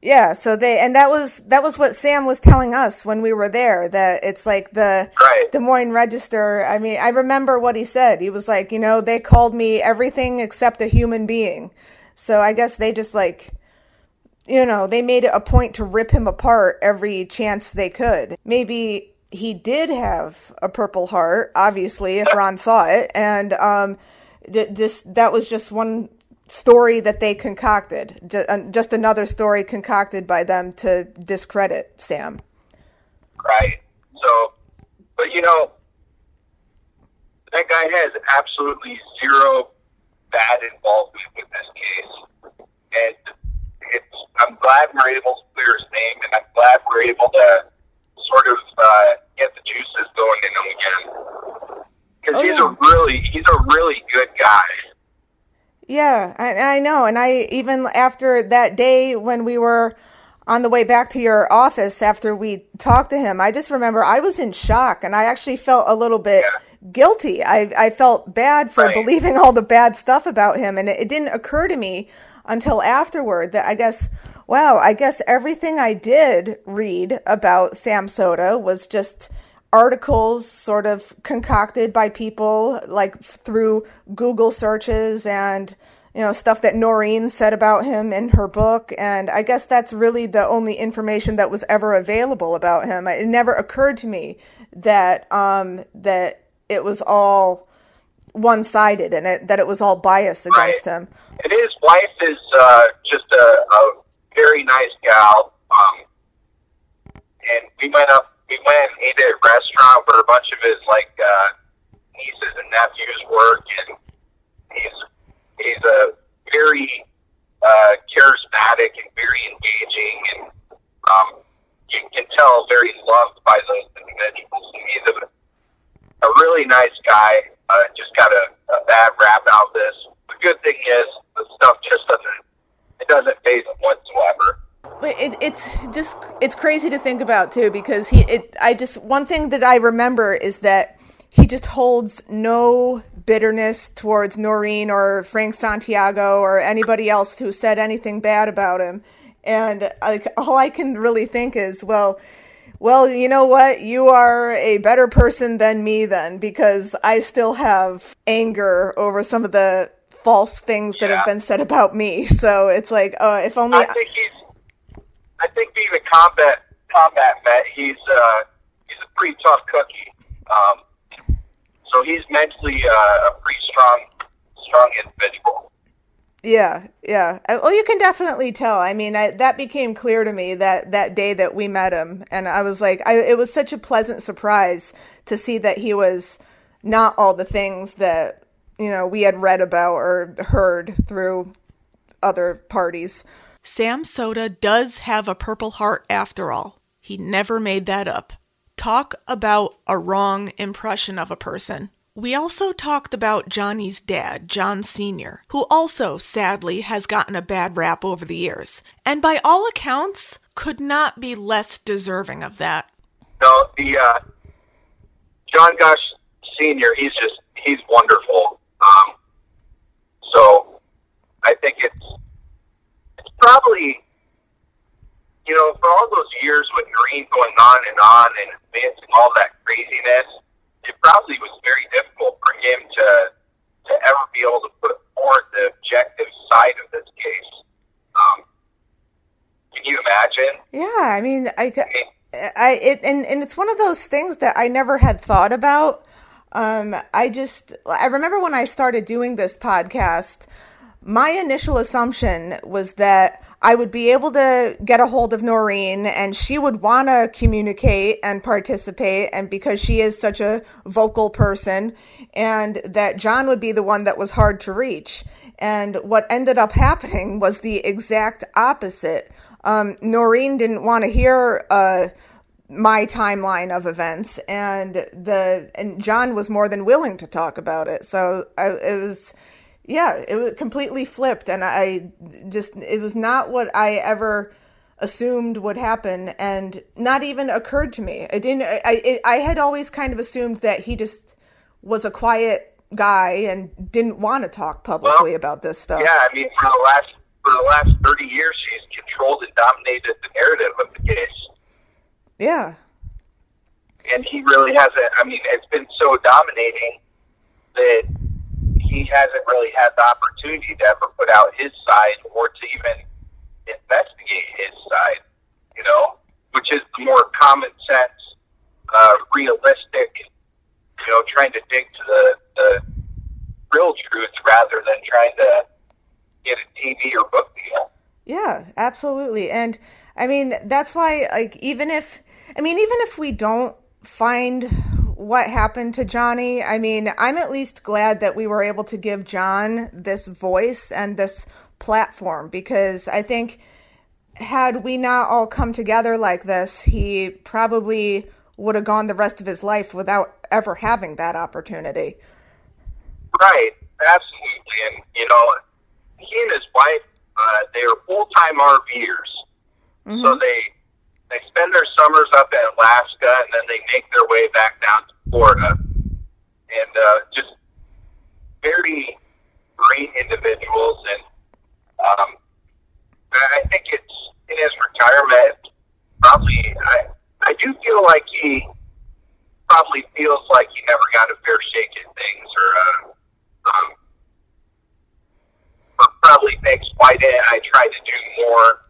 Yeah, 0.00 0.32
so 0.32 0.54
they 0.54 0.78
and 0.78 0.94
that 0.94 1.08
was 1.08 1.40
that 1.46 1.62
was 1.62 1.78
what 1.78 1.94
Sam 1.94 2.24
was 2.24 2.38
telling 2.38 2.72
us 2.72 3.04
when 3.04 3.20
we 3.20 3.32
were 3.32 3.48
there 3.48 3.88
that 3.88 4.22
it's 4.22 4.46
like 4.46 4.72
the 4.72 5.10
right. 5.20 5.50
Des 5.50 5.58
Moines 5.58 5.90
Register. 5.90 6.64
I 6.64 6.78
mean, 6.78 6.98
I 7.00 7.08
remember 7.08 7.58
what 7.58 7.74
he 7.74 7.84
said. 7.84 8.20
He 8.20 8.30
was 8.30 8.46
like, 8.46 8.70
you 8.70 8.78
know, 8.78 9.00
they 9.00 9.18
called 9.18 9.54
me 9.54 9.82
everything 9.82 10.38
except 10.38 10.80
a 10.80 10.86
human 10.86 11.26
being. 11.26 11.72
So 12.14 12.40
I 12.40 12.52
guess 12.52 12.76
they 12.76 12.92
just 12.92 13.12
like 13.12 13.52
you 14.48 14.64
know, 14.64 14.86
they 14.86 15.02
made 15.02 15.24
it 15.24 15.30
a 15.34 15.40
point 15.40 15.74
to 15.74 15.84
rip 15.84 16.10
him 16.10 16.26
apart 16.26 16.78
every 16.80 17.26
chance 17.26 17.70
they 17.70 17.90
could. 17.90 18.36
Maybe 18.44 19.12
he 19.30 19.52
did 19.52 19.90
have 19.90 20.54
a 20.62 20.68
purple 20.68 21.06
heart, 21.06 21.52
obviously, 21.54 22.18
if 22.18 22.28
Ron 22.34 22.56
saw 22.56 22.86
it, 22.86 23.10
and 23.14 23.52
um, 23.52 23.98
this 24.48 25.02
that 25.02 25.32
was 25.32 25.48
just 25.48 25.70
one 25.70 26.08
story 26.48 27.00
that 27.00 27.20
they 27.20 27.34
concocted, 27.34 28.18
just 28.70 28.92
another 28.92 29.26
story 29.26 29.64
concocted 29.64 30.26
by 30.26 30.44
them 30.44 30.72
to 30.74 31.04
discredit 31.04 31.94
Sam. 31.98 32.40
Right. 33.44 33.80
So, 34.22 34.52
but 35.16 35.32
you 35.32 35.42
know, 35.42 35.72
that 37.52 37.68
guy 37.68 37.84
has 37.84 38.12
absolutely 38.36 38.98
zero 39.20 39.68
bad 40.32 40.60
involvement 40.74 41.24
with 41.36 41.46
this 41.50 41.68
case, 41.74 42.58
and 42.92 43.14
it's. 43.92 44.16
I'm 44.40 44.56
glad 44.62 44.88
we're 44.94 45.10
able 45.10 45.34
to 45.34 45.42
clear 45.54 45.76
his 45.78 45.90
name, 45.92 46.16
and 46.22 46.32
I'm 46.34 46.46
glad 46.54 46.78
we're 46.88 47.02
able 47.02 47.28
to 47.28 47.64
sort 48.30 48.46
of 48.46 48.58
uh, 48.76 49.04
get 49.36 49.52
the 49.54 49.60
juices 49.66 50.06
going 50.16 50.40
in 50.44 50.50
him 50.54 50.66
again. 50.76 51.84
Because 52.20 52.36
oh, 52.36 52.42
he's 52.42 52.58
yeah. 52.58 52.68
a 52.68 52.76
really, 52.80 53.20
he's 53.32 53.48
a 53.48 53.58
really 53.74 54.02
good 54.12 54.28
guy. 54.38 54.62
Yeah, 55.88 56.34
I, 56.38 56.76
I 56.76 56.80
know. 56.80 57.06
And 57.06 57.18
I 57.18 57.48
even 57.50 57.86
after 57.94 58.42
that 58.42 58.76
day 58.76 59.16
when 59.16 59.44
we 59.44 59.56
were 59.56 59.96
on 60.46 60.62
the 60.62 60.68
way 60.68 60.84
back 60.84 61.10
to 61.10 61.18
your 61.18 61.50
office 61.50 62.02
after 62.02 62.36
we 62.36 62.64
talked 62.76 63.10
to 63.10 63.18
him, 63.18 63.40
I 63.40 63.50
just 63.50 63.70
remember 63.70 64.04
I 64.04 64.20
was 64.20 64.38
in 64.38 64.52
shock 64.52 65.02
and 65.02 65.16
I 65.16 65.24
actually 65.24 65.56
felt 65.56 65.86
a 65.88 65.94
little 65.94 66.18
bit 66.18 66.44
yeah. 66.44 66.90
guilty. 66.92 67.42
I, 67.42 67.72
I 67.76 67.90
felt 67.90 68.34
bad 68.34 68.70
for 68.70 68.84
right. 68.84 68.94
believing 68.94 69.38
all 69.38 69.52
the 69.52 69.62
bad 69.62 69.96
stuff 69.96 70.26
about 70.26 70.58
him. 70.58 70.76
And 70.76 70.90
it, 70.90 71.00
it 71.00 71.08
didn't 71.08 71.34
occur 71.34 71.68
to 71.68 71.76
me 71.76 72.08
until 72.44 72.82
afterward 72.82 73.52
that 73.52 73.66
I 73.66 73.74
guess, 73.74 74.10
wow, 74.46 74.76
I 74.76 74.92
guess 74.92 75.22
everything 75.26 75.78
I 75.78 75.94
did 75.94 76.58
read 76.66 77.18
about 77.26 77.78
Sam 77.78 78.08
Soda 78.08 78.58
was 78.58 78.86
just 78.86 79.30
articles 79.72 80.50
sort 80.50 80.86
of 80.86 81.14
concocted 81.22 81.92
by 81.92 82.08
people 82.08 82.80
like 82.88 83.20
through 83.22 83.84
Google 84.14 84.50
searches 84.50 85.26
and 85.26 85.76
you 86.14 86.22
know 86.22 86.32
stuff 86.32 86.62
that 86.62 86.74
Noreen 86.74 87.28
said 87.28 87.52
about 87.52 87.84
him 87.84 88.12
in 88.12 88.30
her 88.30 88.48
book 88.48 88.92
and 88.96 89.28
I 89.28 89.42
guess 89.42 89.66
that's 89.66 89.92
really 89.92 90.26
the 90.26 90.46
only 90.46 90.74
information 90.74 91.36
that 91.36 91.50
was 91.50 91.64
ever 91.68 91.94
available 91.94 92.54
about 92.54 92.86
him. 92.86 93.06
It 93.06 93.26
never 93.26 93.52
occurred 93.54 93.98
to 93.98 94.06
me 94.06 94.38
that 94.74 95.30
um 95.30 95.84
that 95.94 96.44
it 96.70 96.82
was 96.82 97.02
all 97.02 97.68
one-sided 98.32 99.12
and 99.12 99.26
it, 99.26 99.48
that 99.48 99.58
it 99.58 99.66
was 99.66 99.80
all 99.80 99.96
biased 99.96 100.46
against 100.46 100.86
right. 100.86 101.02
him. 101.02 101.08
And 101.42 101.52
his 101.52 101.70
wife 101.82 102.04
is 102.22 102.36
uh, 102.58 102.84
just 103.10 103.24
a, 103.32 103.64
a 103.72 103.92
very 104.34 104.64
nice 104.64 104.90
gal 105.02 105.52
um 105.70 106.04
and 107.14 107.66
we 107.82 107.90
went 107.90 108.08
up 108.10 108.37
we 108.48 108.56
went 108.64 108.90
and 108.90 108.98
ate 109.04 109.20
at 109.20 109.28
a 109.28 109.38
restaurant 109.44 110.04
where 110.08 110.20
a 110.20 110.24
bunch 110.24 110.48
of 110.52 110.58
his 110.64 110.80
like 110.88 111.12
uh, 111.20 111.48
nieces 112.16 112.54
and 112.56 112.68
nephews 112.72 113.20
work, 113.30 113.64
and 113.84 113.96
he's 114.72 114.98
he's 115.60 115.84
a 115.84 116.16
very 116.52 117.04
uh, 117.62 117.92
charismatic 118.08 118.96
and 118.96 119.08
very 119.14 119.42
engaging, 119.52 120.16
and 120.32 120.42
um, 121.12 121.44
you 121.92 122.00
can 122.12 122.24
tell 122.36 122.66
very 122.68 122.92
loved 123.06 123.40
by 123.44 123.58
those 123.68 123.84
individuals. 124.00 124.66
And 124.72 124.84
he's 124.92 125.06
a, 125.12 125.14
a 126.24 126.30
really 126.40 126.64
nice 126.64 126.96
guy. 127.04 127.52
Uh, 127.68 127.84
just 127.96 128.16
got 128.16 128.32
a, 128.32 128.44
a 128.72 128.84
bad 128.88 129.12
rap 129.20 129.42
out 129.52 129.68
of 129.68 129.74
this. 129.74 129.96
The 130.28 130.36
good 130.40 130.60
thing 130.62 130.76
is 130.88 131.06
the 131.36 131.44
stuff 131.56 131.76
just 131.84 132.08
doesn't 132.08 132.40
it 133.00 133.08
doesn't 133.08 133.36
phase 133.44 133.64
him 133.64 133.76
whatsoever. 133.80 134.57
But 135.00 135.14
it, 135.18 135.36
it's 135.40 135.68
just 135.92 136.16
it's 136.40 136.54
crazy 136.54 136.90
to 136.90 136.98
think 136.98 137.20
about 137.20 137.52
too 137.52 137.70
because 137.70 138.08
he 138.08 138.20
it 138.22 138.56
I 138.60 138.74
just 138.74 138.96
one 139.02 139.26
thing 139.26 139.50
that 139.50 139.62
I 139.62 139.76
remember 139.76 140.34
is 140.34 140.58
that 140.58 140.98
he 141.30 141.46
just 141.46 141.66
holds 141.66 142.22
no 142.28 143.02
bitterness 143.26 143.90
towards 143.90 144.38
Noreen 144.38 144.90
or 144.90 145.22
Frank 145.24 145.54
Santiago 145.54 146.38
or 146.38 146.58
anybody 146.58 147.10
else 147.10 147.38
who 147.38 147.52
said 147.52 147.78
anything 147.78 148.20
bad 148.20 148.48
about 148.48 148.80
him. 148.80 149.02
And 149.44 149.90
I, 150.02 150.20
all 150.36 150.56
I 150.56 150.70
can 150.70 150.94
really 150.94 151.26
think 151.26 151.54
is, 151.54 151.84
well, 151.84 152.18
well, 152.80 153.08
you 153.08 153.28
know 153.28 153.44
what? 153.44 153.80
You 153.80 154.08
are 154.08 154.52
a 154.52 154.78
better 154.78 155.08
person 155.08 155.58
than 155.58 155.84
me 155.84 156.06
then, 156.06 156.38
because 156.38 156.94
I 157.02 157.20
still 157.20 157.54
have 157.54 158.16
anger 158.26 158.94
over 158.98 159.22
some 159.22 159.44
of 159.44 159.52
the 159.52 159.90
false 160.22 160.60
things 160.60 160.96
that 160.98 161.10
have 161.10 161.24
been 161.24 161.40
said 161.40 161.60
about 161.60 161.94
me. 161.94 162.24
So 162.24 162.68
it's 162.68 162.90
like, 162.90 163.14
uh, 163.20 163.42
if 163.44 163.58
only. 163.58 163.78
I 163.78 163.86
think 163.86 164.08
he's. 164.08 164.37
I 165.40 165.48
think 165.48 165.74
being 165.74 165.88
a 165.94 166.00
combat 166.10 166.64
combat 166.92 167.34
vet, 167.44 167.64
he's 167.74 167.96
uh, 168.10 168.40
he's 168.88 168.98
a 169.04 169.08
pretty 169.16 169.36
tough 169.44 169.60
cookie. 169.66 170.12
Um, 170.50 171.36
so 171.92 172.02
he's 172.02 172.22
mentally 172.30 172.82
uh, 172.84 173.28
a 173.28 173.40
pretty 173.40 173.60
strong, 173.62 174.04
strong 174.66 174.90
individual. 175.04 175.72
Yeah, 176.42 176.86
yeah. 177.02 177.40
Well, 177.48 177.74
you 177.74 177.82
can 177.84 177.98
definitely 177.98 178.52
tell. 178.52 178.78
I 178.78 178.94
mean, 178.94 179.16
I, 179.16 179.32
that 179.32 179.56
became 179.56 179.94
clear 179.94 180.22
to 180.22 180.32
me 180.32 180.54
that 180.54 180.92
that 180.92 181.14
day 181.14 181.34
that 181.34 181.54
we 181.54 181.66
met 181.66 181.92
him, 181.92 182.24
and 182.30 182.48
I 182.48 182.62
was 182.62 182.80
like, 182.80 183.02
I, 183.06 183.18
it 183.18 183.36
was 183.36 183.52
such 183.52 183.72
a 183.72 183.78
pleasant 183.78 184.22
surprise 184.22 184.92
to 185.26 185.36
see 185.36 185.58
that 185.58 185.78
he 185.78 185.94
was 185.94 186.38
not 186.82 187.14
all 187.18 187.34
the 187.34 187.44
things 187.44 187.94
that 187.94 188.44
you 188.78 188.88
know 188.88 189.06
we 189.06 189.22
had 189.22 189.40
read 189.40 189.60
about 189.60 189.94
or 189.94 190.34
heard 190.38 190.94
through 191.06 191.52
other 192.22 192.62
parties. 192.68 193.24
Sam 193.62 194.04
Soda 194.04 194.48
does 194.48 194.98
have 194.98 195.28
a 195.28 195.34
Purple 195.34 195.72
Heart 195.72 196.06
after 196.08 196.52
all. 196.52 196.80
He 197.00 197.16
never 197.16 197.58
made 197.58 197.86
that 197.86 198.08
up. 198.08 198.32
Talk 198.76 199.14
about 199.26 199.78
a 199.86 199.98
wrong 199.98 200.52
impression 200.56 201.18
of 201.18 201.30
a 201.30 201.36
person. 201.36 201.90
We 202.14 202.34
also 202.34 202.72
talked 202.72 203.14
about 203.14 203.48
Johnny's 203.48 204.00
dad, 204.00 204.48
John 204.48 204.82
Sr., 204.82 205.44
who 205.48 205.66
also 205.70 206.18
sadly 206.18 206.80
has 206.80 207.06
gotten 207.06 207.36
a 207.36 207.42
bad 207.42 207.76
rap 207.76 208.04
over 208.04 208.24
the 208.24 208.36
years, 208.36 208.82
and 209.06 209.22
by 209.22 209.40
all 209.44 209.68
accounts, 209.68 210.38
could 210.56 210.80
not 210.80 211.20
be 211.20 211.36
less 211.36 211.78
deserving 211.78 212.42
of 212.42 212.58
that. 212.58 212.90
No, 213.40 213.66
the 213.76 213.96
uh, 213.96 214.18
John 215.54 215.76
Gosch 215.78 216.00
Sr., 216.58 216.92
he's 216.96 217.14
just, 217.14 217.40
he's 217.64 217.78
wonderful. 217.88 218.58
Um, 218.80 219.14
so 220.32 220.80
I 221.44 221.54
think 221.60 221.76
it's 221.78 222.00
probably, 223.38 224.02
you 225.46 225.54
know, 225.54 225.74
for 225.80 225.88
all 225.88 226.08
those 226.10 226.30
years 226.42 226.68
with 226.76 226.86
Noreen 226.86 227.26
going 227.32 227.54
on 227.58 227.78
and 227.88 227.98
on 227.98 228.28
and 228.42 228.50
advancing 228.66 229.08
all 229.16 229.30
that 229.36 229.50
craziness, 229.64 230.28
it 230.84 230.94
probably 231.02 231.38
was 231.40 231.50
very 231.64 231.86
difficult 231.92 232.38
for 232.44 232.52
him 232.60 232.80
to 232.80 233.06
to 233.88 233.94
ever 234.06 234.22
be 234.34 234.40
able 234.40 234.60
to 234.60 234.68
put 234.82 234.92
forward 235.14 235.44
the 235.52 235.72
objective 235.72 236.26
side 236.52 236.74
of 236.84 236.90
this 236.92 237.08
case. 237.16 237.64
Um, 238.14 238.44
can 239.74 239.84
you 239.84 239.98
imagine? 240.00 240.60
Yeah, 240.72 241.16
I 241.16 241.20
mean, 241.22 241.48
I, 241.56 241.72
I, 242.34 242.78
it, 242.82 243.00
and 243.02 243.24
and 243.24 243.42
it's 243.42 243.56
one 243.56 243.70
of 243.70 243.78
those 243.78 244.06
things 244.06 244.38
that 244.38 244.58
I 244.58 244.68
never 244.68 244.98
had 244.98 245.20
thought 245.22 245.52
about. 245.52 246.04
Um, 246.52 246.94
I 247.12 247.28
just, 247.28 247.76
I 247.86 248.06
remember 248.06 248.40
when 248.40 248.54
I 248.54 248.64
started 248.64 249.04
doing 249.04 249.36
this 249.36 249.56
podcast, 249.56 250.46
my 251.08 251.30
initial 251.30 251.78
assumption 251.78 252.58
was 252.64 252.92
that 252.92 253.42
I 253.62 253.74
would 253.74 253.90
be 253.90 254.12
able 254.12 254.30
to 254.32 254.76
get 254.84 255.00
a 255.00 255.06
hold 255.06 255.32
of 255.32 255.42
Noreen 255.42 256.04
and 256.04 256.36
she 256.36 256.58
would 256.58 256.82
want 256.82 257.08
to 257.08 257.30
communicate 257.32 258.18
and 258.22 258.44
participate. 258.44 259.30
And 259.32 259.48
because 259.48 259.80
she 259.80 260.02
is 260.02 260.20
such 260.20 260.38
a 260.40 260.62
vocal 260.84 261.30
person, 261.30 261.94
and 262.34 262.82
that 262.84 263.16
John 263.16 263.48
would 263.48 263.58
be 263.58 263.72
the 263.72 263.82
one 263.82 264.04
that 264.04 264.18
was 264.18 264.32
hard 264.32 264.60
to 264.60 264.72
reach. 264.72 265.24
And 265.58 265.96
what 266.02 266.26
ended 266.28 266.58
up 266.58 266.72
happening 266.72 267.40
was 267.40 267.60
the 267.60 267.78
exact 267.78 268.44
opposite. 268.54 269.32
Um, 269.64 269.96
Noreen 270.02 270.58
didn't 270.58 270.84
want 270.84 271.04
to 271.04 271.10
hear 271.10 271.64
uh, 271.70 272.08
my 272.68 273.06
timeline 273.06 273.74
of 273.74 273.86
events, 273.86 274.38
and 274.46 274.94
the 274.94 275.70
and 275.74 276.02
John 276.02 276.34
was 276.34 276.50
more 276.50 276.68
than 276.68 276.84
willing 276.84 277.16
to 277.16 277.26
talk 277.26 277.56
about 277.56 277.88
it. 277.88 278.04
So 278.04 278.44
I, 278.58 278.68
it 278.68 279.00
was 279.00 279.32
yeah, 279.88 280.22
it 280.28 280.36
was 280.36 280.52
completely 280.52 281.06
flipped, 281.06 281.48
and 281.48 281.64
I 281.64 282.12
just 282.50 282.76
it 282.76 283.00
was 283.00 283.14
not 283.14 283.50
what 283.50 283.74
I 283.74 283.94
ever 283.94 284.54
assumed 284.98 285.56
would 285.56 285.78
happen, 285.78 286.28
and 286.38 286.82
not 286.94 287.22
even 287.22 287.48
occurred 287.48 287.94
to 287.94 288.02
me. 288.02 288.26
It 288.30 288.42
didn't. 288.42 288.62
I 288.62 289.00
it, 289.02 289.20
I 289.24 289.36
had 289.36 289.56
always 289.56 289.88
kind 289.88 290.12
of 290.12 290.18
assumed 290.18 290.58
that 290.58 290.80
he 290.80 290.94
just 290.94 291.36
was 291.80 292.04
a 292.04 292.10
quiet 292.10 292.78
guy 292.94 293.30
and 293.48 293.70
didn't 293.90 294.18
want 294.18 294.44
to 294.44 294.50
talk 294.50 294.84
publicly 294.84 295.30
well, 295.30 295.36
about 295.36 295.62
this 295.62 295.78
stuff. 295.78 296.02
Yeah, 296.04 296.18
I 296.30 296.34
mean, 296.34 296.48
for 296.60 296.66
the 296.66 296.82
last 296.84 297.08
for 297.42 297.52
the 297.52 297.64
last 297.70 297.90
thirty 298.04 298.26
years, 298.26 298.54
she's 298.56 299.02
controlled 299.02 299.42
and 299.42 299.54
dominated 299.54 300.16
the 300.22 300.28
narrative 300.38 300.72
of 300.82 300.88
the 300.92 301.14
case. 301.14 301.48
Yeah. 302.38 302.74
And 304.14 304.22
he 304.26 304.42
really 304.42 304.74
hasn't. 304.74 305.12
I 305.16 305.24
mean, 305.24 305.40
it's 305.46 305.66
been 305.66 305.86
so 305.98 306.18
dominating 306.18 306.98
that 307.74 308.02
he 308.88 309.08
hasn't 309.12 309.44
really 309.46 309.70
had 309.76 309.90
the 309.96 310.04
opportunity 310.04 310.74
to 310.74 310.84
ever 310.86 311.12
put 311.18 311.28
out 311.30 311.52
his 311.56 311.72
side 311.86 312.18
or 312.34 312.48
to 312.48 312.66
even 312.74 313.04
investigate 313.66 314.48
his 314.56 314.74
side, 314.88 315.22
you 315.76 315.84
know, 315.84 316.18
which 316.52 316.72
is 316.72 316.80
the 316.96 317.04
more 317.04 317.30
common 317.40 317.70
sense, 317.88 318.20
uh, 318.94 319.14
realistic, 319.34 320.10
you 321.06 321.12
know, 321.12 321.22
trying 321.28 321.52
to 321.52 321.60
dig 321.70 321.84
to 321.84 322.02
the, 322.06 322.34
the 322.56 322.82
real 323.72 323.94
truth 324.10 324.30
rather 324.46 324.82
than 324.86 324.96
trying 325.06 325.32
to 325.36 325.64
get 326.44 326.56
a 326.58 326.80
TV 326.80 327.12
or 327.18 327.28
book 327.30 327.54
deal. 327.54 327.90
Yeah, 328.24 328.66
absolutely. 328.76 329.50
And 329.50 329.78
I 330.16 330.26
mean, 330.26 330.54
that's 330.64 330.94
why, 330.94 331.28
like, 331.32 331.56
even 331.56 331.90
if, 331.90 332.20
I 332.56 332.60
mean, 332.60 332.78
even 332.78 332.96
if 333.02 333.18
we 333.18 333.32
don't 333.32 333.76
find 334.02 334.64
what 335.18 335.50
happened 335.50 335.94
to 335.94 336.04
Johnny. 336.04 336.62
I 336.62 336.78
mean, 336.78 337.12
I'm 337.18 337.36
at 337.36 337.50
least 337.50 337.82
glad 337.82 338.20
that 338.20 338.36
we 338.36 338.46
were 338.46 338.62
able 338.62 338.84
to 338.84 338.96
give 338.96 339.24
John 339.24 339.90
this 339.92 340.28
voice 340.28 340.92
and 340.92 341.16
this 341.16 341.44
platform 341.80 342.48
because 342.48 343.08
I 343.08 343.22
think 343.22 343.58
had 344.34 344.84
we 344.84 344.96
not 344.96 345.28
all 345.28 345.48
come 345.48 345.72
together 345.72 346.16
like 346.16 346.44
this, 346.44 346.82
he 346.82 347.30
probably 347.30 348.26
would 348.56 348.76
have 348.76 348.84
gone 348.84 349.08
the 349.08 349.14
rest 349.14 349.40
of 349.40 349.46
his 349.46 349.64
life 349.64 349.92
without 349.92 350.36
ever 350.52 350.76
having 350.76 351.16
that 351.16 351.34
opportunity. 351.34 352.14
Right, 353.40 353.72
absolutely. 354.06 354.78
And, 354.86 355.04
you 355.16 355.28
know, 355.28 355.52
he 356.18 356.42
and 356.42 356.52
his 356.52 356.62
wife, 356.76 357.02
uh, 357.36 357.58
they 357.74 357.80
are 357.80 357.96
full 358.06 358.26
time 358.36 358.58
RVers. 358.60 359.32
Mm-hmm. 360.06 360.24
So 360.24 360.38
they 360.38 360.62
they 361.30 361.38
spend 361.48 361.74
their 361.74 361.86
summers 361.98 362.28
up 362.36 362.52
in 362.52 362.60
Alaska, 362.76 363.32
and 363.44 363.48
then 363.52 363.62
they 363.68 363.80
make 363.92 364.04
their 364.12 364.26
way 364.28 364.48
back 364.48 364.80
down 364.80 365.02
to 365.02 365.14
Florida. 365.30 365.78
And 365.78 366.92
uh, 366.96 367.18
just 367.34 367.48
very 368.62 369.16
great 369.76 370.10
individuals, 370.20 371.04
and 371.10 371.22
um, 372.04 372.30
I 373.32 373.60
think 373.70 373.84
it's 373.92 374.14
in 374.48 374.56
his 374.58 374.72
retirement. 374.76 375.56
Probably, 376.22 376.76
I 376.84 377.06
I 377.42 377.54
do 377.62 377.74
feel 377.84 378.02
like 378.02 378.24
he 378.42 378.66
probably 379.68 380.04
feels 380.16 380.44
like 380.50 380.68
he 380.74 380.80
never 380.88 381.02
got 381.14 381.30
a 381.30 381.36
fair 381.44 381.58
shake 381.72 381.90
at 382.04 382.14
things, 382.16 382.48
or 382.56 382.68
uh, 382.76 383.08
um, 383.70 383.86
or 386.00 386.06
probably 386.22 386.58
thinks 386.62 386.86
why 386.96 387.16
didn't 387.16 387.44
I 387.48 387.60
try 387.72 387.86
to 387.86 388.00
do 388.04 388.44
more 388.44 388.87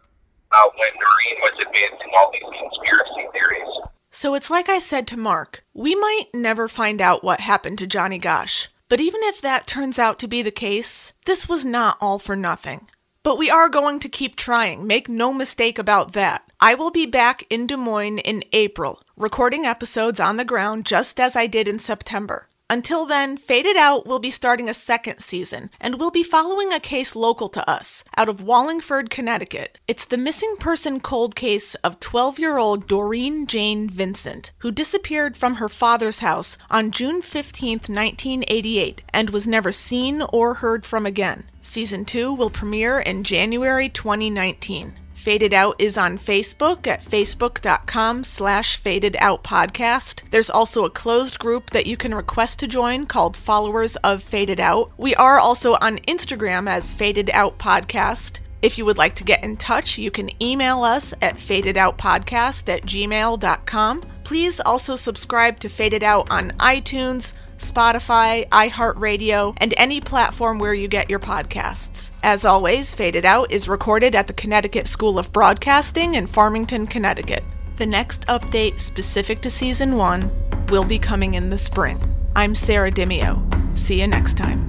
when 0.51 0.91
Noreen 0.95 1.41
was 1.41 1.53
advancing 1.61 2.11
all 2.17 2.31
these 2.31 2.41
conspiracy 2.43 3.27
theories. 3.31 3.89
So 4.11 4.33
it's 4.35 4.49
like 4.49 4.69
I 4.69 4.79
said 4.79 5.07
to 5.07 5.17
Mark, 5.17 5.63
we 5.73 5.95
might 5.95 6.25
never 6.33 6.67
find 6.67 6.99
out 7.01 7.23
what 7.23 7.41
happened 7.41 7.77
to 7.79 7.87
Johnny 7.87 8.17
Gosch, 8.17 8.67
But 8.89 8.99
even 8.99 9.21
if 9.23 9.39
that 9.41 9.67
turns 9.67 9.99
out 9.99 10.17
to 10.19 10.27
be 10.27 10.41
the 10.41 10.51
case, 10.51 11.13
this 11.25 11.47
was 11.47 11.63
not 11.63 11.97
all 12.01 12.17
for 12.17 12.35
nothing. 12.35 12.87
But 13.21 13.37
we 13.37 13.49
are 13.49 13.69
going 13.69 13.99
to 13.99 14.09
keep 14.09 14.35
trying, 14.35 14.87
make 14.87 15.07
no 15.07 15.31
mistake 15.31 15.77
about 15.77 16.13
that. 16.13 16.43
I 16.59 16.73
will 16.73 16.89
be 16.89 17.05
back 17.05 17.45
in 17.51 17.67
Des 17.67 17.77
Moines 17.77 18.17
in 18.17 18.43
April, 18.51 19.01
recording 19.15 19.65
episodes 19.65 20.19
on 20.19 20.37
the 20.37 20.45
ground 20.45 20.85
just 20.85 21.19
as 21.19 21.35
I 21.35 21.45
did 21.45 21.67
in 21.67 21.77
September. 21.77 22.48
Until 22.71 23.07
then, 23.07 23.35
Faded 23.35 23.75
Out 23.77 24.05
will 24.05 24.19
be 24.19 24.29
starting 24.29 24.69
a 24.69 24.75
second 24.75 25.21
season, 25.21 25.71
and 25.81 25.97
we'll 25.97 26.11
be 26.11 26.21
following 26.21 26.71
a 26.71 26.79
case 26.79 27.15
local 27.15 27.49
to 27.49 27.67
us, 27.67 28.03
out 28.15 28.29
of 28.29 28.43
Wallingford, 28.43 29.09
Connecticut. 29.09 29.79
It's 29.87 30.05
the 30.05 30.19
missing 30.19 30.55
person 30.59 30.99
cold 30.99 31.35
case 31.35 31.73
of 31.75 31.99
12 31.99 32.37
year 32.37 32.59
old 32.59 32.87
Doreen 32.87 33.47
Jane 33.47 33.89
Vincent, 33.89 34.51
who 34.59 34.69
disappeared 34.69 35.35
from 35.35 35.55
her 35.55 35.67
father's 35.67 36.19
house 36.19 36.59
on 36.69 36.91
June 36.91 37.23
15, 37.23 37.79
1988, 37.87 39.01
and 39.11 39.31
was 39.31 39.47
never 39.47 39.71
seen 39.71 40.21
or 40.31 40.55
heard 40.55 40.85
from 40.85 41.07
again. 41.07 41.45
Season 41.61 42.05
2 42.05 42.31
will 42.31 42.51
premiere 42.51 42.99
in 42.99 43.23
January 43.23 43.89
2019. 43.89 44.93
Faded 45.19 45.53
Out 45.53 45.75
is 45.79 45.97
on 45.97 46.17
Facebook 46.17 46.87
at 46.87 47.03
facebook.com 47.03 48.23
slash 48.23 48.77
faded 48.77 49.17
out 49.19 49.43
podcast. 49.43 50.23
There's 50.29 50.49
also 50.49 50.85
a 50.85 50.89
closed 50.89 51.39
group 51.39 51.71
that 51.71 51.85
you 51.85 51.97
can 51.97 52.15
request 52.15 52.57
to 52.59 52.67
join 52.67 53.05
called 53.05 53.35
Followers 53.35 53.97
of 53.97 54.23
Faded 54.23 54.61
Out. 54.61 54.93
We 54.97 55.13
are 55.15 55.37
also 55.37 55.73
on 55.81 55.97
Instagram 56.07 56.69
as 56.69 56.93
Faded 56.93 57.29
Out 57.33 57.59
Podcast. 57.59 58.39
If 58.61 58.77
you 58.77 58.85
would 58.85 58.97
like 58.97 59.13
to 59.15 59.25
get 59.25 59.43
in 59.43 59.57
touch, 59.57 59.97
you 59.97 60.09
can 60.09 60.29
email 60.41 60.83
us 60.83 61.13
at 61.21 61.35
fadedoutpodcast 61.35 62.69
at 62.69 62.83
gmail.com. 62.83 64.03
Please 64.23 64.61
also 64.61 64.95
subscribe 64.95 65.59
to 65.59 65.67
Faded 65.67 66.01
Out 66.01 66.31
on 66.31 66.51
iTunes, 66.51 67.33
Spotify, 67.59 68.47
iHeartRadio, 68.49 69.53
and 69.57 69.73
any 69.77 70.01
platform 70.01 70.59
where 70.59 70.73
you 70.73 70.87
get 70.87 71.09
your 71.09 71.19
podcasts. 71.19 72.11
As 72.23 72.45
always, 72.45 72.93
Faded 72.93 73.25
Out 73.25 73.51
is 73.51 73.69
recorded 73.69 74.15
at 74.15 74.27
the 74.27 74.33
Connecticut 74.33 74.87
School 74.87 75.19
of 75.19 75.31
Broadcasting 75.31 76.15
in 76.15 76.27
Farmington, 76.27 76.87
Connecticut. 76.87 77.43
The 77.77 77.85
next 77.85 78.25
update 78.27 78.79
specific 78.79 79.41
to 79.41 79.49
Season 79.49 79.95
1 79.95 80.67
will 80.69 80.83
be 80.83 80.99
coming 80.99 81.35
in 81.35 81.49
the 81.49 81.57
spring. 81.57 81.99
I'm 82.35 82.55
Sarah 82.55 82.91
Dimio. 82.91 83.41
See 83.77 84.01
you 84.01 84.07
next 84.07 84.35
time. 84.37 84.68